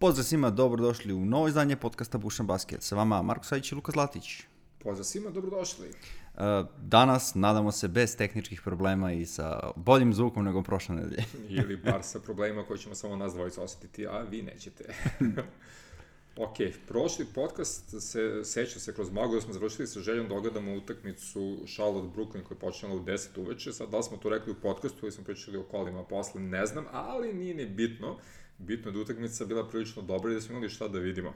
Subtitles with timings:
[0.00, 2.82] Pozdrav svima, dobrodošli u novo izdanje podcasta Bušan Basket.
[2.82, 4.42] Sa vama Marko Sajić i Luka Zlatić.
[4.78, 5.88] Pozdrav svima, dobrodošli.
[5.88, 6.42] Uh,
[6.82, 11.24] danas, nadamo se, bez tehničkih problema i sa boljim zvukom nego prošle nedelje.
[11.58, 14.84] Ili bar sa problemima koji ćemo samo nas dvojica osetiti, a vi nećete.
[16.46, 16.56] ok,
[16.88, 21.58] prošli podcast se seća se kroz magu da smo završili sa željom da ogledamo utakmicu
[21.66, 23.72] Charlotte Brooklyn koja je počela u 10 uveče.
[23.72, 26.66] Sad da li smo to rekli u podcastu ili smo pričali o kolima posle, ne
[26.66, 28.18] znam, ali nije ni bitno.
[28.60, 31.28] Bitno da utakmica bila prilično dobra i da smo imali šta da vidimo.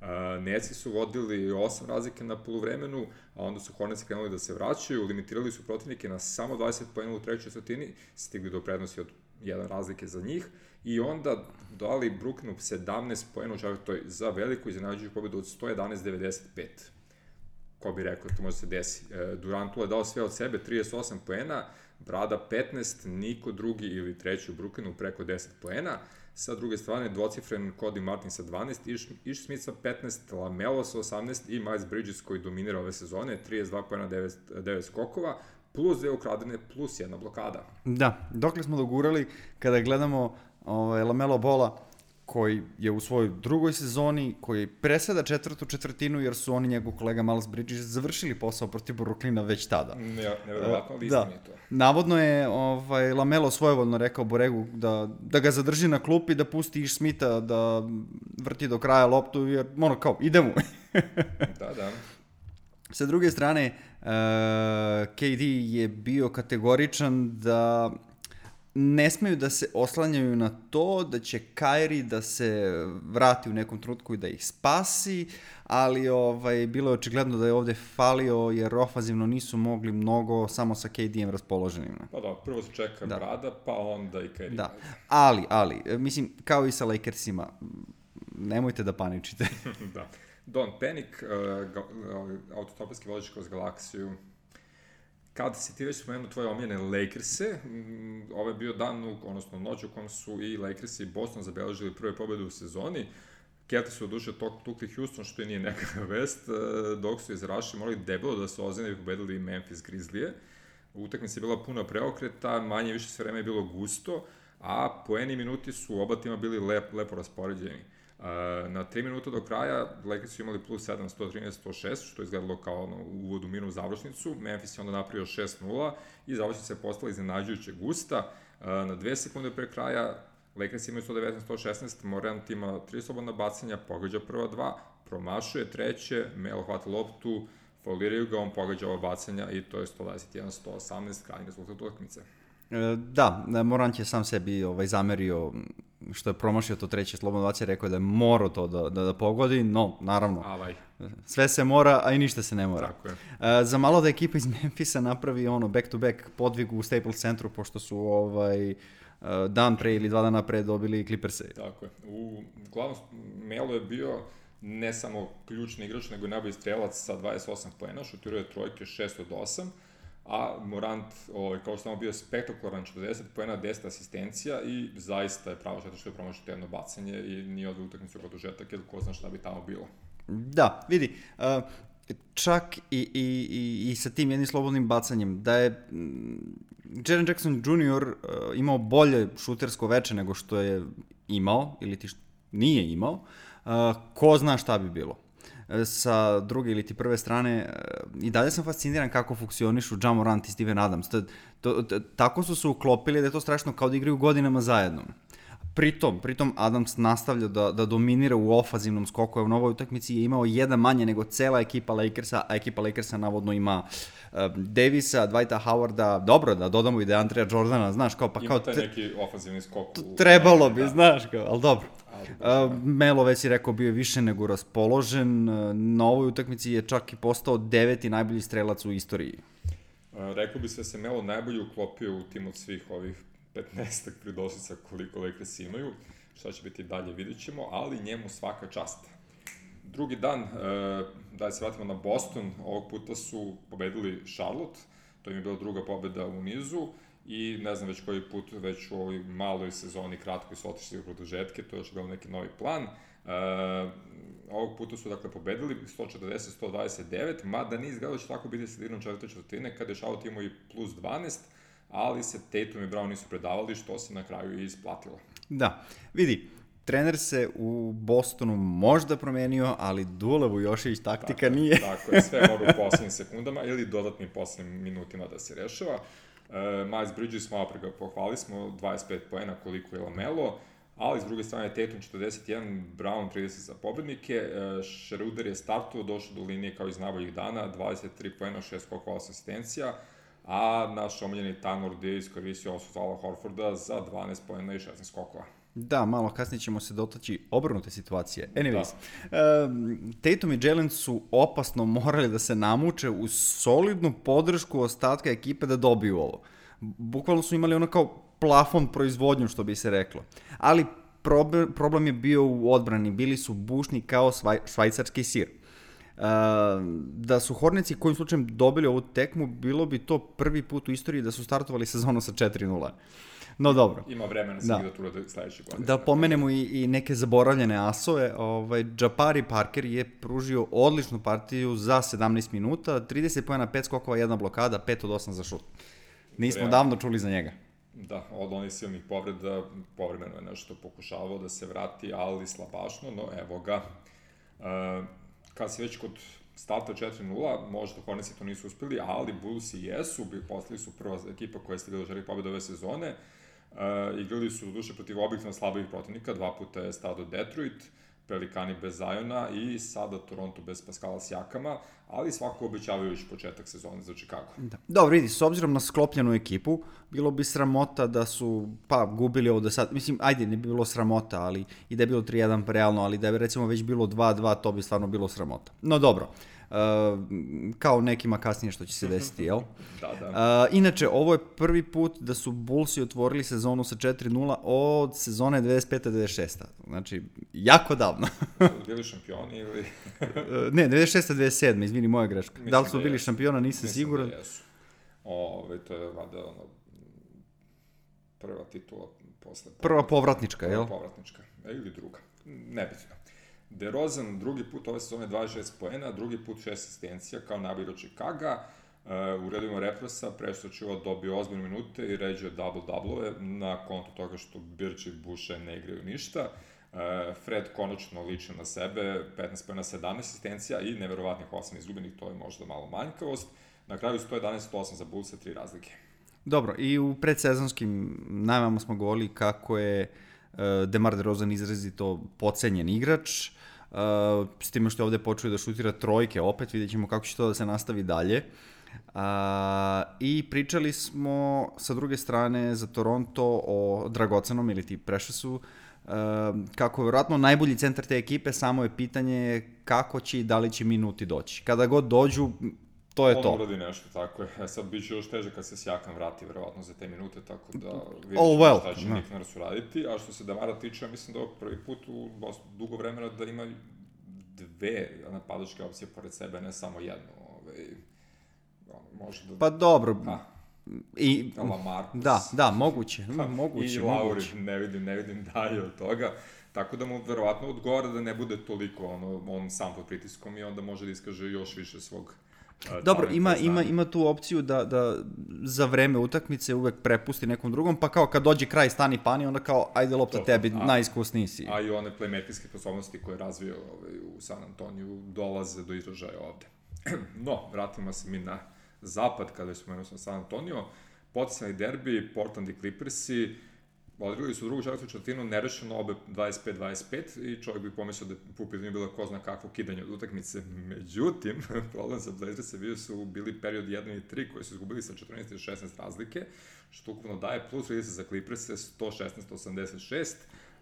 [0.00, 0.06] Uh,
[0.42, 5.06] Neci su vodili osam razlike na poluvremenu, a onda su Hornets krenuli da se vraćaju,
[5.06, 9.06] limitirali su protivnike na samo 20 pojena u trećoj četvrtini, stigli do prednosti od
[9.42, 10.46] jedan razlike za njih
[10.84, 11.44] i onda
[11.78, 16.32] dali Brooklynu 17 pojena u četvrtoj za veliku iznenađujuću pobedu od 111-95.
[17.78, 19.04] Ko bi rekao, to može se desi.
[19.14, 21.66] E, Durantu je dao sve od sebe, 38 poena,
[21.98, 25.98] Brada 15, niko drugi ili treći u Brooklynu preko 10 poena.
[26.34, 30.98] Sa druge strane, dvocifren Cody Martin sa 12, Ish, Ish Smith sa 15, Lamelo sa
[30.98, 35.38] 18 i Miles Bridges koji dominira ove sezone, 32 pojena, 9, 9 skokova,
[35.72, 37.66] plus dve ukradene, plus jedna blokada.
[37.84, 39.26] Da, dokle smo dogurali
[39.58, 41.89] kada gledamo ovaj, Lamelo Bola,
[42.32, 47.22] koji je u svojoj drugoj sezoni, koji preseda četvrtu četvrtinu, jer su oni njegov kolega
[47.22, 49.94] Miles Bridges završili posao protiv Brooklyna već tada.
[49.94, 51.24] Ne, nevjerovatno, ali da.
[51.24, 51.52] to.
[51.70, 56.82] Navodno je ovaj, Lamelo svojevoljno rekao Boregu da, da ga zadrži na klupi, da pusti
[56.82, 57.82] Iš Smitha da
[58.42, 60.50] vrti do kraja loptu, jer ono kao, idemo.
[61.60, 61.90] da, da.
[62.90, 64.06] Sa druge strane, uh,
[65.14, 65.42] KD
[65.74, 67.90] je bio kategoričan da
[68.74, 73.80] ne smeju da se oslanjaju na to da će Kairi da se vrati u nekom
[73.80, 75.28] trutku i da ih spasi,
[75.64, 80.74] ali ovaj, bilo je očigledno da je ovde falio jer ofazivno nisu mogli mnogo samo
[80.74, 81.96] sa KD-em raspoloženim.
[82.12, 83.16] Pa da, prvo se čeka da.
[83.16, 84.56] Brada, pa onda i Kairi.
[84.56, 84.74] Da,
[85.08, 87.48] ali, ali, mislim, kao i sa Lakersima,
[88.38, 89.46] nemojte da paničite.
[89.94, 90.06] da.
[90.46, 94.12] Don Penik, uh, autotopijski vozač kroz galaksiju,
[95.40, 97.58] kad si ti već spomenuo tvoje omljene Lakers-e,
[98.34, 102.16] ovo je bio dan, odnosno noć u kom su i Lakers i Boston zabeležili prve
[102.16, 103.06] pobede u sezoni.
[103.66, 106.48] Keti su duše tok, tukli Houston, što i nije neka vest,
[106.98, 110.34] dok su iz Raši morali debelo da se ozene i pobedili Memphis Grizzlije.
[110.94, 114.26] Utakmica je bila puna preokreta, manje više sve vreme je bilo gusto,
[114.60, 117.84] a poeni minuti su oba tima bili lep, lepo raspoređeni.
[118.68, 122.56] Na 3 minuta do kraja Lakers su imali plus 7, 113, 106, što je izgledalo
[122.56, 124.34] kao ono, uvod u mirnu završnicu.
[124.40, 125.92] Memphis je onda napravio 6-0
[126.26, 128.32] i završnica je postala iznenađujuće gusta.
[128.60, 130.24] Na 2 sekunde pre kraja
[130.56, 136.62] Lakers imaju 119, 116, Morant ima 3 slobodna bacanja, pogađa prva dva, promašuje treće, Melo
[136.62, 137.46] hvata loptu,
[137.84, 142.20] foliraju ga, on pogađa ova bacanja i to je 121, 118, krajnji rezultat utakmice.
[142.70, 145.52] E, da, Morant je sam sebi ovaj, zamerio
[146.12, 149.04] što je promašio to treće slobodno bacije, rekao je da je morao to da, da,
[149.04, 150.74] da pogodi, no, naravno, Avaj.
[151.24, 152.86] sve se mora, a i ništa se ne mora.
[152.86, 153.12] Tako je.
[153.12, 157.50] Uh, za malo da ekipa iz Memfisa napravi ono back-to-back -back podvig u Staples centru,
[157.50, 158.76] pošto su ovaj, uh,
[159.48, 161.48] dan pre ili dva dana pre dobili Clippers-e.
[161.54, 161.90] Tako je.
[162.08, 162.96] U, glavno,
[163.42, 164.20] Melo je bio
[164.60, 169.20] ne samo ključni igrač, nego i najbolji strelac sa 28 poena, šutirao je trojke 6
[169.20, 169.66] od 8,
[170.24, 171.04] a Morant,
[171.34, 176.08] ovaj, kao što je bio spektakularan, 40 poena, 10 asistencija i zaista je pravo što
[176.08, 179.64] je promašao jedno bacanje i nije odvoj utakmicu produžetak, jer ko zna šta bi tamo
[179.66, 179.86] bilo.
[180.28, 181.44] Da, vidi, uh,
[182.34, 186.36] čak i, i, i, i sa tim jednim slobodnim bacanjem, da je mm,
[187.08, 188.04] Jaren Jackson Jr.
[188.04, 188.14] Uh,
[188.54, 190.82] imao bolje šutersko veče nego što je
[191.28, 192.20] imao, ili ti što
[192.52, 193.72] nije imao, uh,
[194.14, 195.29] ko zna šta bi bilo
[195.84, 197.70] sa druge ili ti prve strane e,
[198.22, 201.08] i dalje sam fasciniran kako funkcionišu Jamorant i Steven Adams.
[201.08, 201.22] To,
[201.60, 205.02] to, to, tako su se uklopili da je to strašno kao da igraju godinama zajedno.
[205.74, 210.44] Pritom, pritom Adams nastavlja da, da dominira u ofazivnom skoku, u novoj utakmici je imao
[210.44, 213.82] jedan manje nego cela ekipa Lakersa, a ekipa Lakersa navodno ima
[214.32, 218.40] uh, Davisa, Dwighta Howarda, dobro da dodamo i da je Andrea Jordana, znaš, kao pa
[218.40, 218.58] Ima kao...
[218.58, 219.98] taj neki ofazivni skok.
[219.98, 220.16] U...
[220.16, 220.88] Trebalo bi, da.
[220.88, 221.86] znaš, kao, ali dobro.
[222.22, 225.44] Uh, Melo već si rekao bio je više nego raspoložen.
[225.96, 229.38] Na ovoj utakmici je čak i postao deveti najbolji strelac u istoriji.
[230.12, 233.22] Uh, rekao bi se da se Melo najbolje uklopio u tim od svih ovih
[233.54, 235.92] 15 pridosica koliko Lakers imaju.
[236.34, 238.98] Šta će biti dalje vidit ćemo, ali njemu svaka čast.
[239.84, 240.46] Drugi dan,
[241.32, 244.80] da se vratimo na Boston, ovog puta su pobedili Charlotte,
[245.22, 246.88] to im je bila druga pobeda u nizu
[247.26, 251.02] i ne znam već koji put, već u ovoj maloj sezoni kratkoj su otišli u
[251.02, 252.82] produžetke, to je još bio neki novi plan.
[252.82, 252.90] Uh,
[254.50, 259.28] ovog puta su dakle pobedili 140-129, mada nije izgledalo da će tako biti sredinom četvrte
[259.28, 261.38] četvrtine, kada je Charlotte imao i plus 12,
[261.90, 265.18] ali se Tatum i Brown nisu predavali, što se na kraju i isplatilo.
[265.48, 265.84] Da,
[266.14, 266.50] vidi,
[266.84, 271.80] trener se u Bostonu možda promenio, ali Dule Vujošević taktika tako, nije.
[271.80, 275.98] tako je, sve mora u poslednjim sekundama ili dodatnim poslednjim minutima da se rešava.
[276.50, 280.58] Uh, Miles Bridges, malo pre ga pohvali smo, 25 poena koliko je Lamelo,
[280.96, 286.34] ali s druge strane Tatum 41, Brown 30 za pobednike, uh, Schroeder je startovao, došao
[286.34, 289.94] do linije kao iz najboljih dana, 23 poena, 6 skokova asistencija,
[290.46, 295.59] a naš omiljeni Tanor D iskoristio osu Zala Horforda za 12 poena i 16 skokova.
[295.74, 298.50] Da, malo kasnije ćemo se dotaći obrnute situacije.
[298.54, 298.88] Anyways,
[299.30, 299.64] da.
[299.64, 305.66] um, Tatum i Jalen su opasno morali da se namuče uz solidnu podršku ostatka ekipe
[305.66, 306.40] da dobiju ovo.
[306.80, 310.24] Bukvalno su imali ono kao plafon proizvodnju, što bi se reklo.
[310.58, 310.86] Ali
[311.22, 313.10] problem, problem je bio u odbrani.
[313.10, 315.48] Bili su bušni kao svaj, švajcarski sir.
[316.16, 316.24] Uh,
[317.04, 321.22] da su Hornici kojim slučajem dobili ovu tekmu, bilo bi to prvi put u istoriji
[321.22, 322.90] da su startovali sezonu sa 4-0.
[323.62, 324.04] No dobro.
[324.08, 324.76] Ima vremena Da.
[324.76, 325.10] da.
[325.10, 325.86] da da sledeće godine.
[325.86, 332.02] Da pomenemo i, i neke zaboravljene asove, ovaj, Japari Parker je pružio odličnu partiju za
[332.02, 335.62] 17 minuta, 30 pojena, 5 skokova, jedna blokada, 5 od 8 za šut.
[336.38, 336.70] Nismo Realno.
[336.70, 337.52] davno čuli za njega.
[337.94, 339.62] Da, od onih silnih povreda,
[339.96, 343.82] povremeno je nešto pokušavao da se vrati, ali slabašno, no evo ga.
[344.60, 345.02] E,
[345.54, 346.10] kad si već kod
[346.54, 351.74] starta 4-0, možda Hornetsi to nisu uspeli, ali Bullsi jesu, postali su prva ekipa koja
[351.74, 353.14] je stigla do želih pobjede ove sezone.
[353.76, 357.90] E, igrali su duše protiv objektivno slabih protivnika, dva puta je stado Detroit,
[358.28, 361.78] Pelikani bez Zajona i sada Toronto bez Pascala Sjakama,
[362.08, 364.52] ali svako obećavajući početak sezone za Chicago.
[364.56, 364.76] Da.
[364.88, 369.60] Dobro, vidi, s obzirom na sklopljenu ekipu, bilo bi sramota da su, pa, gubili ovo
[369.60, 369.88] do sad.
[369.92, 373.28] Mislim, ajde, ne bi bilo sramota, ali i da je bilo 3-1 realno, ali da
[373.28, 375.72] je recimo već bilo 2-2, to bi stvarno bilo sramota.
[375.82, 376.59] No dobro, uh,
[377.78, 379.60] kao nekima kasnije što će se desiti, jel?
[380.00, 380.66] Da, da.
[380.70, 385.62] Uh, inače, ovo je prvi put da su Bullsi otvorili sezonu sa 4-0 od sezone
[385.62, 386.64] 95-96.
[386.86, 387.22] Znači,
[387.52, 388.26] jako davno.
[388.86, 389.84] Bili šampioni ili...
[390.20, 390.26] Uh,
[390.72, 392.54] ne, 96-97, izvini, moja greška.
[392.54, 393.24] Mislim da li su da bili jesu.
[393.24, 394.28] šampiona, nisam Mislim siguran.
[394.28, 394.62] Da jesu.
[395.24, 396.66] Ove, to je vada ono,
[398.38, 399.06] prva titula
[399.40, 399.72] posle...
[399.80, 400.86] Prva povratnička, Prva jel?
[400.88, 403.19] povratnička, e, ili druga, nebitno.
[403.70, 408.66] DeRozan drugi put ove sezone 26 poena, drugi put 6 asistencija kao najbolji igrač Chicaga.
[409.04, 409.10] Uh,
[409.46, 415.06] u redovima represa Prestočeva dobio ozbiljne minute i ređe double-doublove na kontu toga što Birč
[415.06, 416.40] i Buše ne igraju ništa.
[416.92, 416.98] Uh,
[417.44, 422.34] Fred konačno liči na sebe, 15 pojena, 17 asistencija i neverovatnih 8 izgubenih, to je
[422.34, 423.48] možda malo manjkavost.
[423.86, 425.90] Na kraju 111-108 za Bulls sa tri razlike.
[426.44, 430.10] Dobro, i u predsezonskim najmama smo govorili kako je
[430.52, 433.50] uh, Demar DeRozan izrazito pocenjen igrač,
[433.90, 433.98] uh,
[434.60, 437.48] s time što je ovde počeo da šutira trojke, opet vidjet ćemo kako će to
[437.48, 438.44] da se nastavi dalje.
[439.14, 439.20] Uh,
[440.20, 446.10] I pričali smo sa druge strane za Toronto o dragocenom ili ti Preciousu, uh,
[446.74, 450.70] kako je vjerojatno najbolji centar te ekipe, samo je pitanje kako će i da li
[450.70, 451.62] će minuti doći.
[451.64, 452.50] Kada god dođu,
[453.20, 453.52] to je On to.
[453.52, 454.48] uradi nešto, tako je.
[454.60, 457.72] E sad bit će još teže kad se Sjakam vrati, verovatno, za te minute, tako
[457.72, 457.88] da
[458.22, 459.14] vidjet Oh, well, šta će da.
[459.14, 460.06] Nick Nurse uraditi.
[460.06, 463.44] A što se Damara tiče, mislim da je prvi put u dosta dugo vremena da
[463.44, 463.66] ima
[464.56, 467.32] dve napadačke opcije pored sebe, ne samo jednu.
[467.50, 467.86] Ovaj,
[468.88, 469.58] ono, možda...
[469.58, 470.38] Pa dobro, A,
[471.16, 472.22] i, Lamarcus.
[472.22, 474.54] da, da, moguće, Pa, moguće, I Lauri, moguće.
[474.54, 476.32] ne vidim, ne vidim dalje od toga.
[476.72, 480.62] Tako da mu verovatno odgovara da ne bude toliko ono, on sam pod pritiskom i
[480.62, 482.34] onda može da iskaže još više svog
[483.02, 485.16] Dobro, ima, ima, ima tu opciju da, da
[485.62, 489.60] za vreme utakmice uvek prepusti nekom drugom, pa kao kad dođe kraj stani pani, onda
[489.60, 491.66] kao ajde lopta To, tebi, a- najiskusniji si.
[491.70, 496.40] A i one playmakerske sposobnosti koje je razvio ovaj, u San Antoniju dolaze do izražaja
[496.40, 496.66] ovde.
[497.46, 498.58] no, vratimo se mi na
[499.02, 500.84] zapad, kada smo spomenuo sam San Antonio.
[501.34, 503.54] Potisani derbi, Portland i Clippersi,
[504.20, 508.90] odigrali su drugu četvrtu četvrtinu nerešeno obe 25-25 i čovjek bi pomislio da u pitanju
[508.90, 510.62] bila ko zna kakvo kidanje od utakmice.
[510.88, 511.62] Međutim,
[511.92, 515.12] problem sa Blazers je bio su bili period 1 i 3 koji su izgubili sa
[515.12, 516.46] 14 i 16 razlike,
[516.90, 518.68] što ukupno daje plus 30 za Clippers
[519.00, 520.34] 116-86.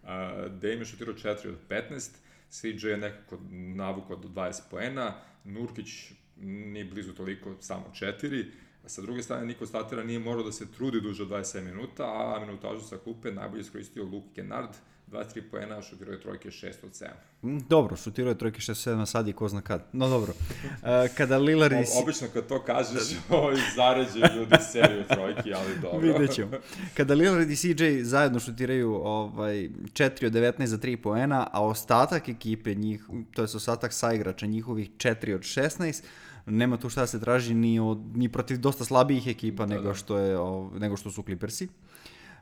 [0.02, 0.08] Uh,
[0.52, 2.10] Dame je šutirao 4 od 15,
[2.50, 3.38] CJ je nekako
[3.74, 5.14] navukao do 20 poena,
[5.44, 8.46] Nurkić nije blizu toliko, samo 4,
[8.88, 12.40] Sa druge strane, Niko Statera nije morao da se trudi duže od 27 minuta, a
[12.40, 14.70] minutažu sa klupe najbolje iskoristio Luke Kennard,
[15.12, 17.08] 23 poena, šutirao je trojke 6 od 7.
[17.42, 19.84] Mm, Dobro, šutirao je trojke 6-7 sad i ko zna kad.
[19.92, 20.32] No dobro.
[20.32, 21.76] Uh, kada Lillard i...
[21.76, 25.98] O, obično kad to kažeš, ovaj zaređe ljudi seriju trojki, ali dobro.
[25.98, 26.50] Vidjet ćemo.
[26.96, 29.54] Kada Lillard i CJ zajedno šutiraju ovaj,
[29.92, 33.04] 4 od 19 za 3 poena, a ostatak ekipe, njih,
[33.34, 36.02] to je ostatak saigrača njihovih 4 od 16,
[36.50, 39.88] nema tu šta da se traži ni, od, ni protiv dosta slabijih ekipa da, nego,
[39.88, 39.94] da.
[39.94, 40.36] što je,
[40.78, 41.68] nego što su Clippersi.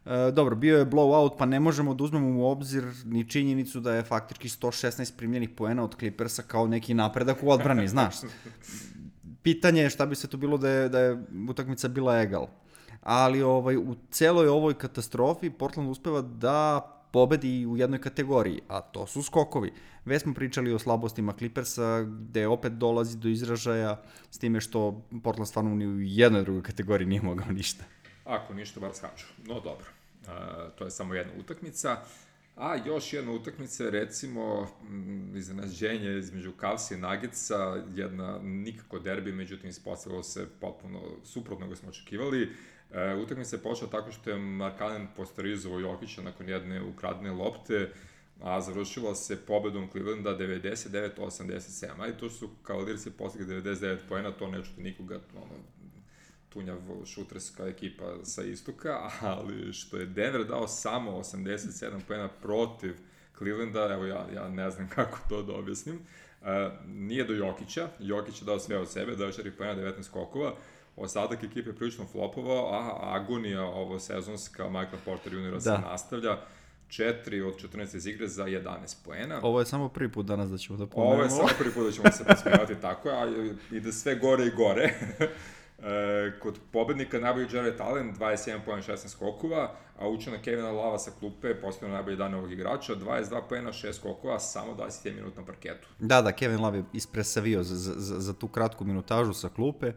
[0.07, 3.95] E, dobro, bio je blowout, pa ne možemo da uzmemo u obzir ni činjenicu da
[3.95, 8.15] je faktički 116 primljenih poena od Clippersa kao neki napredak u odbrani, znaš.
[9.43, 12.47] Pitanje je šta bi se to bilo da je, da je utakmica bila egal.
[13.03, 19.07] Ali ovaj, u celoj ovoj katastrofi Portland uspeva da pobedi u jednoj kategoriji, a to
[19.07, 19.73] su skokovi.
[20.05, 25.49] Već smo pričali o slabostima Clippersa, gde opet dolazi do izražaja s time što Portland
[25.49, 27.85] stvarno ni u jednoj drugoj kategoriji nije mogao ništa.
[28.25, 29.27] Ako ništa, bar skaču.
[29.47, 29.87] No dobro,
[30.23, 30.29] uh,
[30.79, 31.97] to je samo jedna utakmica.
[32.57, 34.69] A još jedna utakmica recimo,
[35.35, 41.89] iznenađenje između Cavs i Nuggetsa, jedna nikako derbi, međutim ispostavilo se potpuno suprotno ga smo
[41.89, 42.53] očekivali.
[42.95, 47.91] E, utakmica je počela tako što je Markanen postarizovao Jokića nakon jedne ukradne lopte,
[48.43, 51.87] a završila se pobedom Clevelanda 99-87.
[51.99, 55.55] Ajde, to su Cavaliersi postigli 99 poena, to ne čute nikoga, ono,
[56.49, 62.95] tunjav šuterska ekipa sa istoka, ali što je Denver dao samo 87 poena protiv
[63.39, 65.97] Clevelanda, evo ja, ja ne znam kako to da objasnim.
[66.41, 66.49] Uh,
[66.87, 70.55] nije do Jokića, Jokić je dao sve od sebe, dao 4 poena, 19 skokova,
[70.97, 75.53] ostatak ekipe je prilično flopovao, a agonija ovo sezonska Michael Porter Jr.
[75.53, 75.61] Da.
[75.61, 76.39] se nastavlja.
[76.89, 79.41] 4 od 14 iz igre za 11 poena.
[79.43, 81.15] Ovo je samo prvi put danas da ćemo da pomenemo.
[81.15, 83.27] Ovo je samo prvi put da ćemo se posmijevati tako, a
[83.71, 84.95] ide sve gore i gore.
[85.79, 91.11] E, kod pobednika najbolji Jared Allen, 21 poena, 16 skokova, a učena Kevina Lava sa
[91.19, 95.89] klupe, postavljeno najbolji dan ovog igrača, 22 poena, 6 skokova, samo 21 minut na parketu.
[95.99, 99.93] Da, da, Kevin Lava je ispresavio za, za, za tu kratku minutažu sa klupe.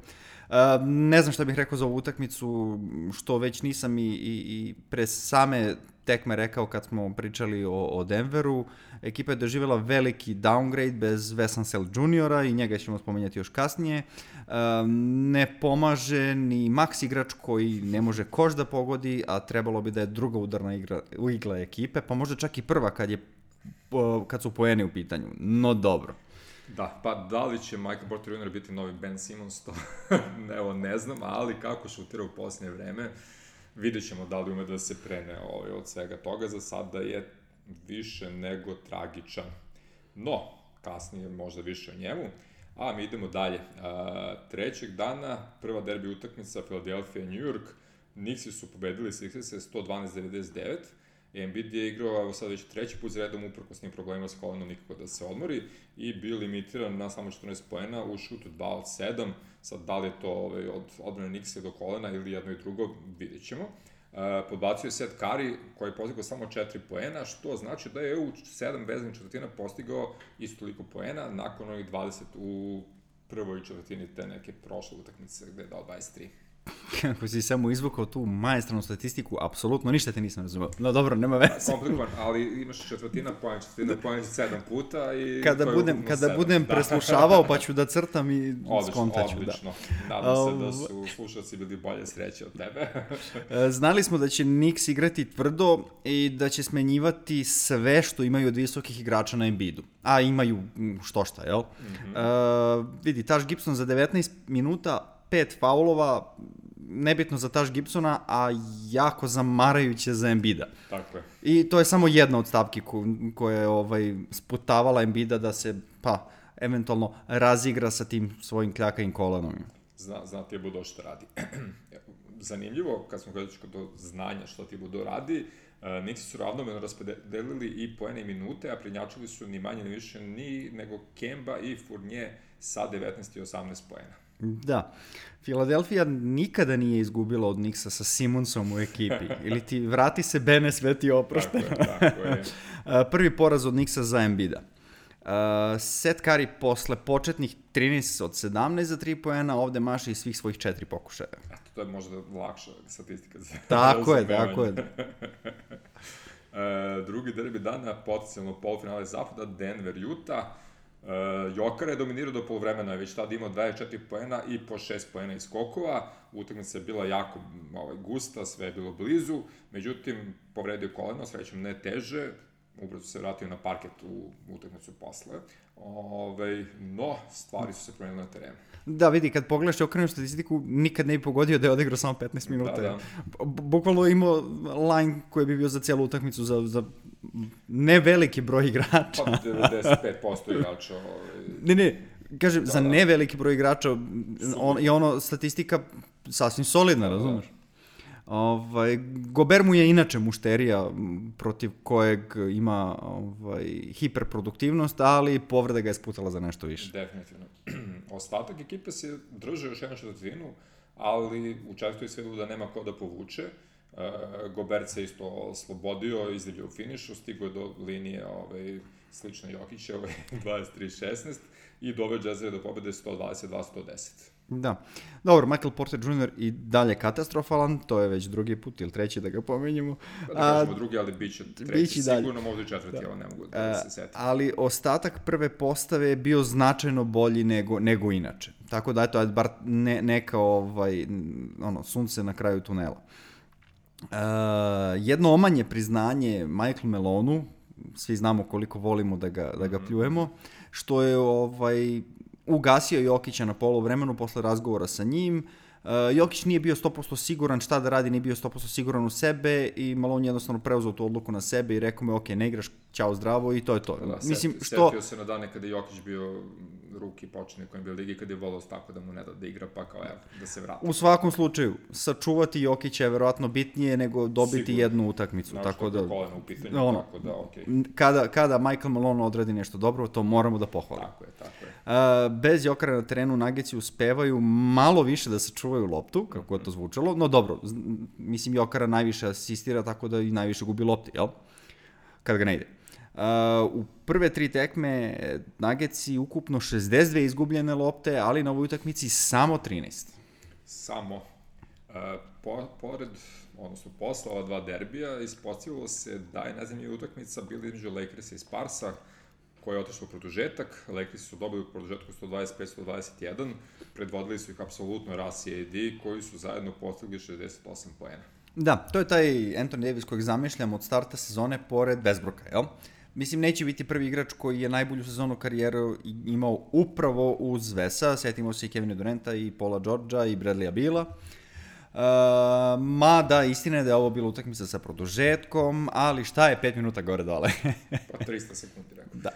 [0.50, 0.56] Uh,
[0.86, 2.80] ne znam šta bih rekao za ovu utakmicu,
[3.14, 8.04] što već nisam i, i, i pre same tekme rekao kad smo pričali o, o
[8.04, 8.66] Denveru.
[9.02, 14.04] Ekipa je doživjela veliki downgrade bez Vesansel juniora i njega ćemo spomenjati još kasnije.
[14.48, 19.92] Um, ne pomaže ni Max igrač koji ne može koš da pogodi, a trebalo bi
[19.92, 21.02] da je druga udarna igra,
[21.32, 23.22] igla ekipe, pa možda čak i prva kad, je,
[24.28, 25.28] kad su poeni u pitanju.
[25.40, 26.16] No dobro.
[26.76, 28.50] Da, pa da li će Michael Porter Jr.
[28.50, 29.74] biti novi Ben Simmons, to
[30.60, 33.12] evo ne znam, ali kako šutira u posljednje vreme,
[33.76, 37.30] vidjet ćemo da li ume da se prene ovaj, od svega toga, za sada je
[37.88, 39.52] više nego tragičan.
[40.16, 40.42] No,
[40.82, 42.24] kasnije možda više o njemu.
[42.76, 43.60] A mi idemo dalje.
[43.82, 47.68] A, trećeg dana, prva derbi utakmica Philadelphia New York.
[48.16, 50.78] Nixi su pobedili Sixers 112-99.
[51.34, 54.36] Embiid je igrao evo sad već treći put za redom uprko s njim problema s
[54.40, 55.64] kolenom nikako da se odmori
[55.98, 59.32] i bio limitiran na samo 14 poena u šutu 2 od 7.
[59.62, 62.96] Sad da li je to ovaj, od odbrane Nixa do kolena ili jedno i drugo,
[63.20, 63.70] vidjet ćemo.
[64.50, 68.32] Podbacio je Seth Curry koji je postigao samo 4 poena, što znači da je u
[68.32, 72.82] 7 veznih četvrtina postigao isto toliko poena nakon ovih 20 u
[73.28, 76.28] prvoj četvrtini te neke prošle utakmice gde je dao 23
[77.02, 80.70] kako si samo izvukao tu majestranu statistiku, apsolutno ništa te nisam razumeo.
[80.78, 81.72] No dobro, nema veze.
[81.72, 85.42] Komplikovan, ali imaš četvrtina poen, četvrtina poen sedam puta i...
[85.44, 86.38] Kada budem, kada sedam.
[86.38, 86.74] budem da.
[86.74, 89.36] preslušavao, pa ću da crtam i odlično, skontaću.
[89.36, 89.42] Da.
[89.42, 89.74] Odlično,
[90.10, 90.16] da.
[90.16, 92.90] Nadam se da su slušalci bili bolje sreće od tebe.
[93.50, 98.48] E, znali smo da će Nix igrati tvrdo i da će smenjivati sve što imaju
[98.48, 99.84] od visokih igrača na Embiidu.
[100.04, 100.64] A imaju
[101.04, 101.60] što šta, jel?
[101.60, 102.80] Mm -hmm.
[102.80, 106.36] uh, vidi, Taš Gibson za 19 minuta pet faulova,
[106.78, 108.50] nebitno za Taš Gibsona, a
[108.90, 110.68] jako zamarajuće za Embida.
[110.90, 111.24] Tako je.
[111.42, 113.06] I to je samo jedna od stavki ko,
[113.36, 119.56] koja je ovaj, sputavala Embida da se, pa, eventualno razigra sa tim svojim kljakajim kolanom.
[119.98, 121.26] Zna, zna ti je Budo što radi.
[122.50, 125.46] Zanimljivo, kad smo gledali kod znanja što ti Budo radi,
[125.82, 129.90] Uh, niti su ravnomeno raspodelili i poene i minute, a prinjačili su ni manje ni
[129.90, 134.16] više ni nego Kemba i Fournier sa 19 i 18 poena.
[134.40, 134.94] Da.
[135.44, 139.26] Filadelfija nikada nije izgubila od Nixa sa Simonsom u ekipi.
[139.48, 141.62] Ili ti vrati se Bene sveti oprošte.
[141.62, 142.44] Tako je, tako je.
[143.12, 144.62] Prvi poraz od Nixa za Embida.
[145.22, 145.32] Uh,
[145.80, 150.58] Seth Curry posle početnih 13 od 17 za 3 poena, ovde maše i svih svojih
[150.58, 151.30] 4 pokušaja.
[151.46, 154.72] Eto, to je možda lakša statistika za Tako je, tako je.
[154.72, 154.78] uh,
[157.06, 160.46] drugi derbi dana, potencijalno polufinale zapada, Denver, Utah.
[161.04, 161.10] Uh,
[161.58, 165.44] Jokara je dominirao do polovremena, već tada imao 24 poena i po 6 poena iz
[165.44, 166.12] skokova.
[166.32, 167.40] Utakmica je bila jako
[167.76, 169.42] ovaj, gusta, sve je bilo blizu,
[169.72, 172.32] međutim, povredio koleno, srećom ne teže,
[172.82, 175.34] ubrzo se vratio na parket u utakmicu posle.
[175.76, 178.56] Ove, ovaj, no, stvari su se promenile na terenu.
[178.86, 182.50] Da, vidi, kad pogledaš okrenu statistiku, nikad ne bi pogodio da je odigrao samo 15
[182.50, 182.82] minuta.
[182.82, 183.00] Da, da.
[183.46, 184.44] Bukvalno imao
[184.96, 186.84] line koji bi bio za cijelu utakmicu za, za
[187.68, 189.24] ne veliki broj igrača.
[189.26, 190.96] Pa 95% igrača.
[190.96, 191.46] Ovaj...
[191.64, 192.08] Ne, ne,
[192.40, 192.88] kažem, da, za da.
[192.88, 193.90] ne veliki broj igrača
[194.58, 195.80] on, je ono statistika
[196.30, 197.16] sasvim solidna, da, da.
[197.16, 197.46] razumeš?
[198.26, 199.00] Ovaj,
[199.32, 200.92] Gober mu je inače mušterija
[201.38, 202.20] protiv kojeg
[202.52, 206.92] ima ovaj, hiperproduktivnost, ali povreda ga je sputala za nešto više.
[206.92, 207.46] Definitivno.
[208.12, 210.54] Ostatak ekipe se drže još jednu šetvrtinu,
[210.98, 213.44] ali u četvrtoj se da nema ko da povuče.
[213.44, 213.69] Uh,
[214.56, 218.80] Gobert se isto oslobodio, izdelio u finišu, stigo je do linije ovaj,
[219.12, 220.14] slično Jokića, ovaj,
[220.80, 221.36] 23-16
[221.82, 224.30] i dove Jazzere do pobede 122-110.
[224.50, 224.82] Da.
[225.24, 226.32] Dobro, Michael Porter Jr.
[226.38, 229.96] i dalje katastrofalan, to je već drugi put ili treći da ga pomenjamo.
[230.28, 233.10] Pa da kažemo drugi, ali bit će treći, biće sigurno možda i četvrti, da.
[233.10, 234.12] ali ne mogu da, da se setim.
[234.14, 238.52] Ali ostatak prve postave je bio značajno bolji nego, nego inače.
[238.70, 241.08] Tako da, eto, bar ne, neka ovaj,
[241.62, 242.98] ono, sunce na kraju tunela.
[242.98, 243.29] Uh,
[245.00, 247.44] jedno omanje priznanje Michael Melonu,
[247.96, 249.88] svi znamo koliko volimo da ga, da ga mhm.
[249.88, 250.30] pljujemo,
[250.72, 252.02] što je ovaj,
[252.46, 255.48] ugasio Jokića na polu vremenu posle razgovora sa njim.
[255.84, 259.72] Uh, Jokić nije bio 100% siguran šta da radi, nije bio 100% siguran u sebe
[259.76, 263.16] i Malone jednostavno preuzeo tu odluku na sebe i rekao mu, ok, ne igraš, čao
[263.16, 263.98] zdravo i to je to.
[263.98, 264.90] Da, Mislim, set, što...
[264.90, 266.44] Setio se na dane kada je Jokić bio
[267.00, 269.68] ruki počne kojem bio ligi kada je volao tako da mu ne da da igra,
[269.76, 270.88] pa kao evo, da se vrati.
[270.88, 274.82] U svakom slučaju, sačuvati Jokića je verovatno bitnije nego dobiti Sigurno.
[274.82, 275.50] jednu utakmicu.
[275.50, 277.64] Znaš, tako da, kolena u pitanju, ono, tako da, okej.
[277.66, 277.84] Okay.
[277.96, 281.08] Kada, kada Michael Malone odradi nešto dobro, to moramo da pohvalimo.
[281.08, 282.26] Tako je, tako je.
[282.26, 286.72] Uh, bez Jokara na terenu Nageci uspevaju malo više da sačuvaju loptu, kako je to
[286.72, 287.60] zvučalo, no dobro,
[288.18, 291.28] mislim Jokara najviše asistira, tako da i najviše gubi lopti, jel?
[292.24, 292.79] Kad ga ne ide.
[293.20, 293.26] Uh,
[293.74, 295.16] u prve tri tekme
[295.58, 300.08] Nageci ukupno 62 izgubljene lopte, ali na ovoj utakmici samo 13.
[300.66, 301.16] Samo.
[301.16, 301.24] Uh,
[302.44, 303.10] po, pored,
[303.58, 308.38] odnosno posle ova dva derbija, ispostavilo se da je najzemljivija utakmica bila između Lakersa i
[308.38, 308.94] Sparsa,
[309.64, 310.86] koja je otišla u produžetak.
[310.88, 313.54] Lakersi su dobili u produžetku 125-121,
[313.94, 318.24] predvodili su ih apsolutno Ras i AD, koji su zajedno postigli 68 poena.
[318.56, 319.26] Da, to je taj
[319.58, 322.64] Anthony Davis kojeg zamišljam od starta sezone pored Westbrooka, jel?
[323.16, 328.18] Mislim, neće biti prvi igrač koji je najbolju sezonu karijeru imao upravo uz Vesa.
[328.18, 331.02] Setimo se i Kevina Durenta i Paula Georgia i Bradleya Bila.
[331.94, 332.00] Uh,
[332.80, 336.76] ma da, istina je da je ovo bilo utakmica sa produžetkom, ali šta je 5
[336.76, 337.52] minuta gore dole?
[338.12, 339.14] pa 300 sekundi, rekao.
[339.14, 339.32] Da.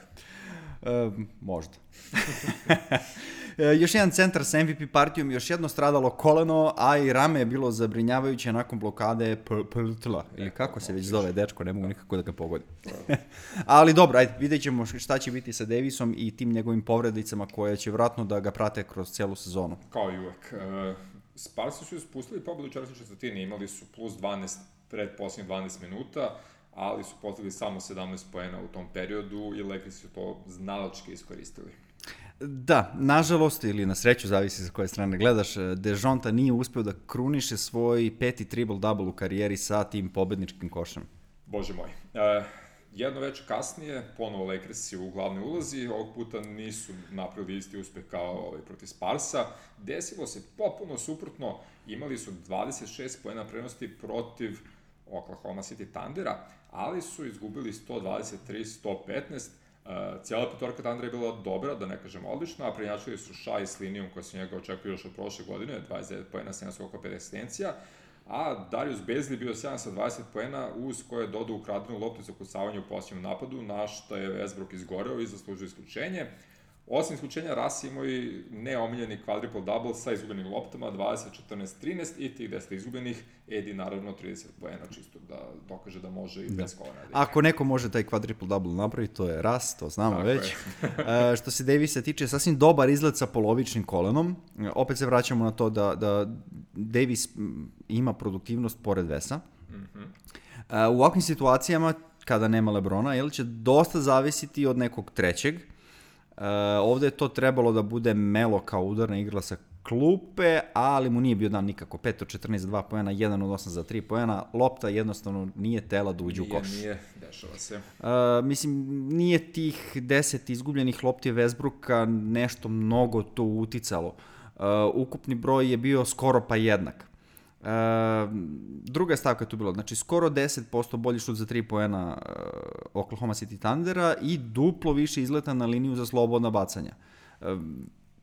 [0.81, 1.73] Uh, možda.
[3.57, 7.45] E, još jedan centar sa MVP partijom, još jedno stradalo koleno, a i rame je
[7.45, 9.35] bilo zabrinjavajuće nakon blokade
[9.71, 12.67] Pltla, ili kako se već zove dečko, ne mogu nikako da ga pogodim.
[13.65, 17.77] Ali dobro, ajde, vidjet ćemo šta će biti sa Davisom i tim njegovim povredicama koje
[17.77, 19.77] će vratno da ga prate kroz celu sezonu.
[19.89, 20.53] Kao i uvek.
[20.53, 20.97] Uh,
[21.35, 24.57] Sparsi su ispustili pobedu u četvrtoj četvrtini, imali su plus 12
[24.89, 26.39] pred posljednjih 12 minuta,
[26.73, 31.82] ali su postigli samo 17 poena u tom periodu i Lakers su to znalački iskoristili.
[32.39, 37.57] Da, nažalost, ili na sreću, zavisi sa koje strane gledaš, Dejonta nije uspeo da kruniše
[37.57, 41.03] svoj peti triple-double u karijeri sa tim pobedničkim košem.
[41.45, 41.89] Bože moj.
[42.13, 42.43] E,
[42.95, 48.47] jedno već kasnije, ponovo Lakersi u glavnoj ulazi, ovog puta nisu napravili isti uspeh kao
[48.47, 49.45] ovaj, protiv Sparsa.
[49.77, 54.59] Desilo se popuno suprotno, imali su 26 pojena prednosti protiv
[55.11, 59.49] Oklahoma City Thundera, ali su izgubili 123-115,
[59.85, 59.91] Uh,
[60.23, 63.79] cijela petorka Tandra je bila dobra, da ne kažem odlična, a prenjačili su Šaj s
[63.79, 67.75] linijom koja se njega očekuje još od prošle godine, 29 pojena, 7 skoko, 50 asistencija,
[68.27, 72.33] a Darius Bezli bio 7 sa 20 poena uz koje je dodao ukradenu loptu za
[72.33, 76.25] kucavanje u posljednjem napadu, na što je Westbrook izgoreo i zaslužio isključenje.
[76.87, 81.17] Osim isključenja, Ras imao i neomiljeni quadruple double sa izgubenim loptama, 20,
[81.49, 86.45] 14, 13 i tih 10 izgubenih, Edi naravno 30 poena, čisto da dokaže da može
[86.45, 86.63] i da.
[86.63, 86.99] bez kolena.
[87.11, 90.53] Ako neko može taj quadruple double napraviti, to je Ras, to znamo Tako već.
[90.81, 90.89] uh,
[91.41, 94.35] što se Davisa tiče, sasvim dobar izgled sa polovičnim kolenom.
[94.75, 96.27] Opet se vraćamo na to da, da
[96.73, 97.29] Davis
[97.87, 99.37] ima produktivnost pored Vesa.
[99.69, 100.05] Mm -hmm.
[100.89, 101.93] uh, u ovakvim situacijama,
[102.25, 105.72] kada nema Lebrona, jel, će dosta zavisiti od nekog trećeg,
[106.37, 106.43] Uh,
[106.81, 111.35] ovde je to trebalo da bude Melo kao udarna igla sa klupe, ali mu nije
[111.35, 111.97] bio dan nikako.
[111.97, 114.43] 5 od 14 za 2 pojena, 1 od 8 za 3 pojena.
[114.53, 116.71] Lopta jednostavno nije tela da uđe u koš.
[116.71, 117.75] Nije, dešava se.
[117.99, 118.05] Uh,
[118.43, 124.15] mislim, nije tih 10 izgubljenih lopti Vesbruka nešto mnogo to uticalo.
[124.55, 127.12] Uh, ukupni broj je bio skoro pa jednak.
[127.63, 127.69] Uh,
[128.83, 133.33] druga stavka je tu bilo, znači skoro 10% bolji šut za 3 poena uh, Oklahoma
[133.33, 136.95] City Thundera i duplo više izleta na liniju za slobodna bacanja.
[137.41, 137.47] Uh,